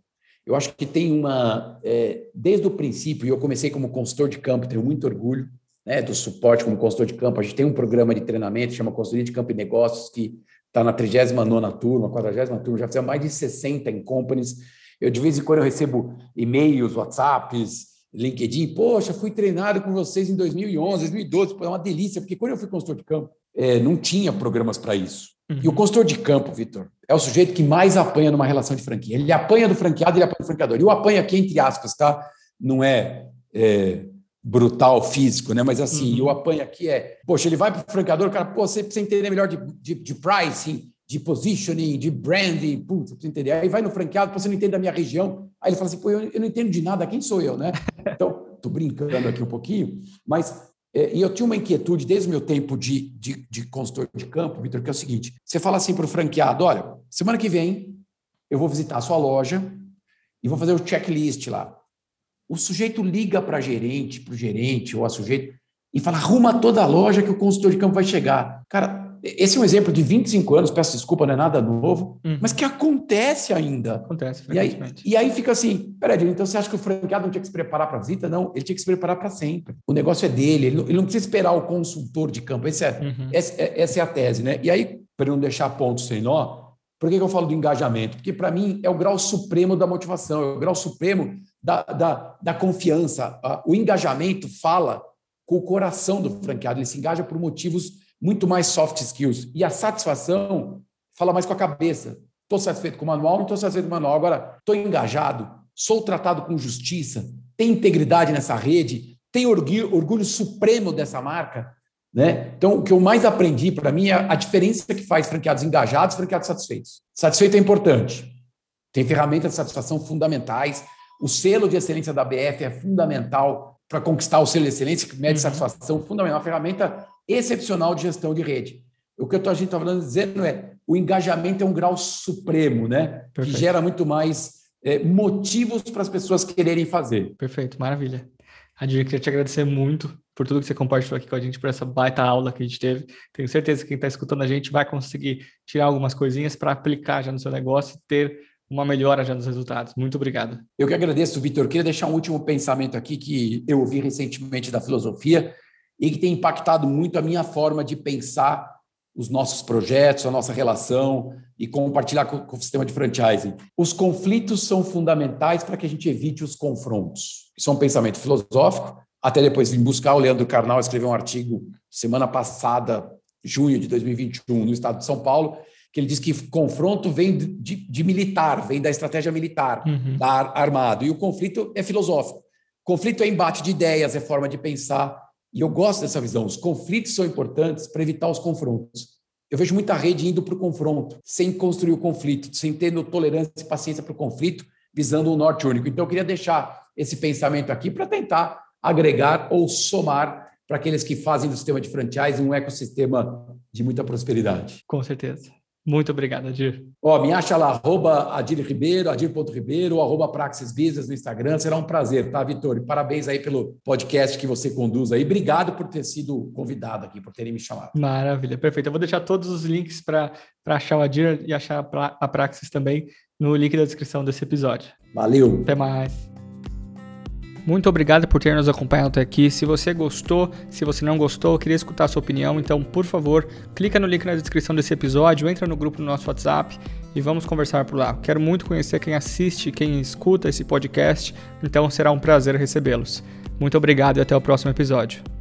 [0.46, 1.80] Eu acho que tem uma...
[1.84, 5.48] É, desde o princípio, e eu comecei como consultor de campo, tenho muito orgulho
[5.86, 7.40] né, do suporte como consultor de campo.
[7.40, 10.84] A gente tem um programa de treinamento, chama Consultoria de Campo e Negócios, que está
[10.84, 14.58] na 39 turma, 40 turma, já fizemos mais de 60 em companies.
[15.00, 18.74] Eu, de vez em quando, eu recebo e-mails, WhatsApps, LinkedIn.
[18.74, 21.56] Poxa, fui treinado com vocês em 2011, 2012.
[21.56, 24.78] Pô, é uma delícia, porque quando eu fui consultor de campo, é, não tinha programas
[24.78, 25.30] para isso.
[25.50, 25.60] Uhum.
[25.64, 28.84] E o consultor de campo, Vitor, é o sujeito que mais apanha numa relação de
[28.84, 29.16] franquia.
[29.16, 30.80] Ele apanha do franqueado, ele apanha do franqueador.
[30.80, 32.28] E o apanha aqui, entre aspas, tá?
[32.60, 34.06] Não é, é
[34.44, 35.64] brutal físico, né?
[35.64, 36.28] Mas assim, uhum.
[36.28, 39.06] o apanha aqui é, poxa, ele vai para o franqueador, o cara, pô, você precisa
[39.06, 43.52] entender melhor de, de, de pricing, de positioning, de branding, putz, precisa entender.
[43.52, 45.50] Aí vai no franqueado, você não entende da minha região.
[45.62, 47.72] Aí ele fala assim, pô, eu, eu não entendo de nada, quem sou eu, né?
[48.10, 52.32] Então, estou brincando aqui um pouquinho, mas é, e eu tinha uma inquietude desde o
[52.32, 55.78] meu tempo de, de, de consultor de campo, Vitor, que é o seguinte: você fala
[55.78, 57.96] assim para o franqueado: olha, semana que vem
[58.50, 59.62] eu vou visitar a sua loja
[60.42, 61.78] e vou fazer o checklist lá.
[62.50, 65.54] O sujeito liga para gerente, para o gerente ou a sujeito
[65.94, 68.64] e fala: arruma toda a loja que o consultor de campo vai chegar.
[68.70, 72.38] Cara, esse é um exemplo de 25 anos, peço desculpa, não é nada novo, uhum.
[72.42, 73.96] mas que acontece ainda.
[73.96, 77.32] Acontece, e aí, e aí fica assim: peraí, então você acha que o franqueado não
[77.32, 78.30] tinha que se preparar para a visita?
[78.30, 79.76] Não, ele tinha que se preparar para sempre.
[79.88, 82.68] O negócio é dele, ele não, ele não, precisa esperar o consultor de campo.
[82.68, 83.30] Esse é, uhum.
[83.32, 84.60] essa, é, essa é a tese, né?
[84.64, 86.68] E aí, para não deixar pontos sem nó,
[87.00, 88.18] por que, que eu falo do engajamento?
[88.18, 92.38] Porque, para mim, é o grau supremo da motivação, é o grau supremo da, da,
[92.42, 93.40] da confiança.
[93.66, 95.02] O engajamento fala
[95.46, 99.50] com o coração do franqueado, ele se engaja por motivos muito mais soft skills.
[99.54, 100.82] E a satisfação
[101.18, 102.18] fala mais com a cabeça.
[102.44, 104.16] Estou satisfeito com o manual, não estou satisfeito com o manual.
[104.16, 107.26] Agora, estou engajado, sou tratado com justiça,
[107.58, 111.76] tem integridade nessa rede, tem orgulho, orgulho supremo dessa marca.
[112.14, 112.54] Né?
[112.58, 116.16] Então, o que eu mais aprendi para mim é a diferença que faz franqueados engajados
[116.16, 117.02] e franqueados satisfeitos.
[117.14, 118.26] Satisfeito é importante.
[118.94, 120.84] Tem ferramentas de satisfação fundamentais.
[121.22, 125.16] O selo de excelência da BF é fundamental para conquistar o selo de excelência, que
[125.18, 125.44] mede uhum.
[125.44, 126.40] satisfação fundamental.
[126.40, 128.84] Uma ferramenta excepcional de gestão de rede.
[129.18, 133.26] O que a gente está falando dizendo é o engajamento é um grau supremo, né?
[133.34, 133.56] Perfeito.
[133.56, 137.36] Que gera muito mais é, motivos para as pessoas quererem fazer.
[137.38, 138.30] Perfeito, maravilha.
[138.80, 141.68] Adir, queria te agradecer muito por tudo que você compartilhou aqui com a gente, por
[141.68, 143.08] essa baita aula que a gente teve.
[143.34, 147.24] Tenho certeza que quem está escutando a gente vai conseguir tirar algumas coisinhas para aplicar
[147.24, 149.94] já no seu negócio e ter uma melhora já nos resultados.
[149.98, 150.60] Muito obrigado.
[150.78, 151.68] Eu que agradeço, Vitor.
[151.68, 155.56] Queria deixar um último pensamento aqui que eu ouvi recentemente da filosofia
[156.00, 158.78] e que tem impactado muito a minha forma de pensar
[159.16, 163.56] os nossos projetos, a nossa relação e compartilhar com, com o sistema de franchising.
[163.76, 167.52] Os conflitos são fundamentais para que a gente evite os confrontos.
[167.58, 169.02] Isso é um pensamento filosófico.
[169.22, 173.10] Até depois vim buscar o Leandro Carnal escreveu um artigo semana passada,
[173.44, 175.58] junho de 2021, no estado de São Paulo,
[175.92, 180.18] que ele diz que confronto vem de, de militar, vem da estratégia militar, uhum.
[180.18, 182.44] da armado, e o conflito é filosófico.
[182.84, 185.27] Conflito é embate de ideias, é forma de pensar,
[185.58, 186.46] e eu gosto dessa visão.
[186.46, 189.18] Os conflitos são importantes para evitar os confrontos.
[189.50, 193.52] Eu vejo muita rede indo para o confronto, sem construir o conflito, sem ter tolerância
[193.58, 195.88] e paciência para o conflito, visando um norte único.
[195.88, 201.16] Então, eu queria deixar esse pensamento aqui para tentar agregar ou somar para aqueles que
[201.16, 203.44] fazem do sistema de franchise um ecossistema
[203.74, 204.84] de muita prosperidade.
[204.86, 205.57] Com certeza.
[205.88, 206.84] Muito obrigado, Adir.
[207.02, 211.58] Ó, me acha lá, arroba Adir Ribeiro, adir.ribeiro, arroba Praxis Business no Instagram.
[211.60, 212.82] Será um prazer, tá, Vitor?
[212.82, 215.24] Parabéns aí pelo podcast que você conduz aí.
[215.24, 217.92] Obrigado por ter sido convidado aqui, por terem me chamado.
[217.96, 218.88] Maravilha, perfeito.
[218.88, 220.34] Eu vou deixar todos os links para
[220.66, 223.08] achar o Adir e achar a Praxis também
[223.40, 224.92] no link da descrição desse episódio.
[225.16, 225.62] Valeu.
[225.62, 226.37] Até mais.
[227.68, 229.52] Muito obrigado por ter nos acompanhado até aqui.
[229.52, 233.46] Se você gostou, se você não gostou, queria escutar a sua opinião, então, por favor,
[233.76, 236.80] clica no link na descrição desse episódio, entra no grupo do nosso WhatsApp
[237.14, 238.18] e vamos conversar por lá.
[238.24, 243.22] Quero muito conhecer quem assiste, quem escuta esse podcast, então será um prazer recebê-los.
[243.60, 245.37] Muito obrigado e até o próximo episódio.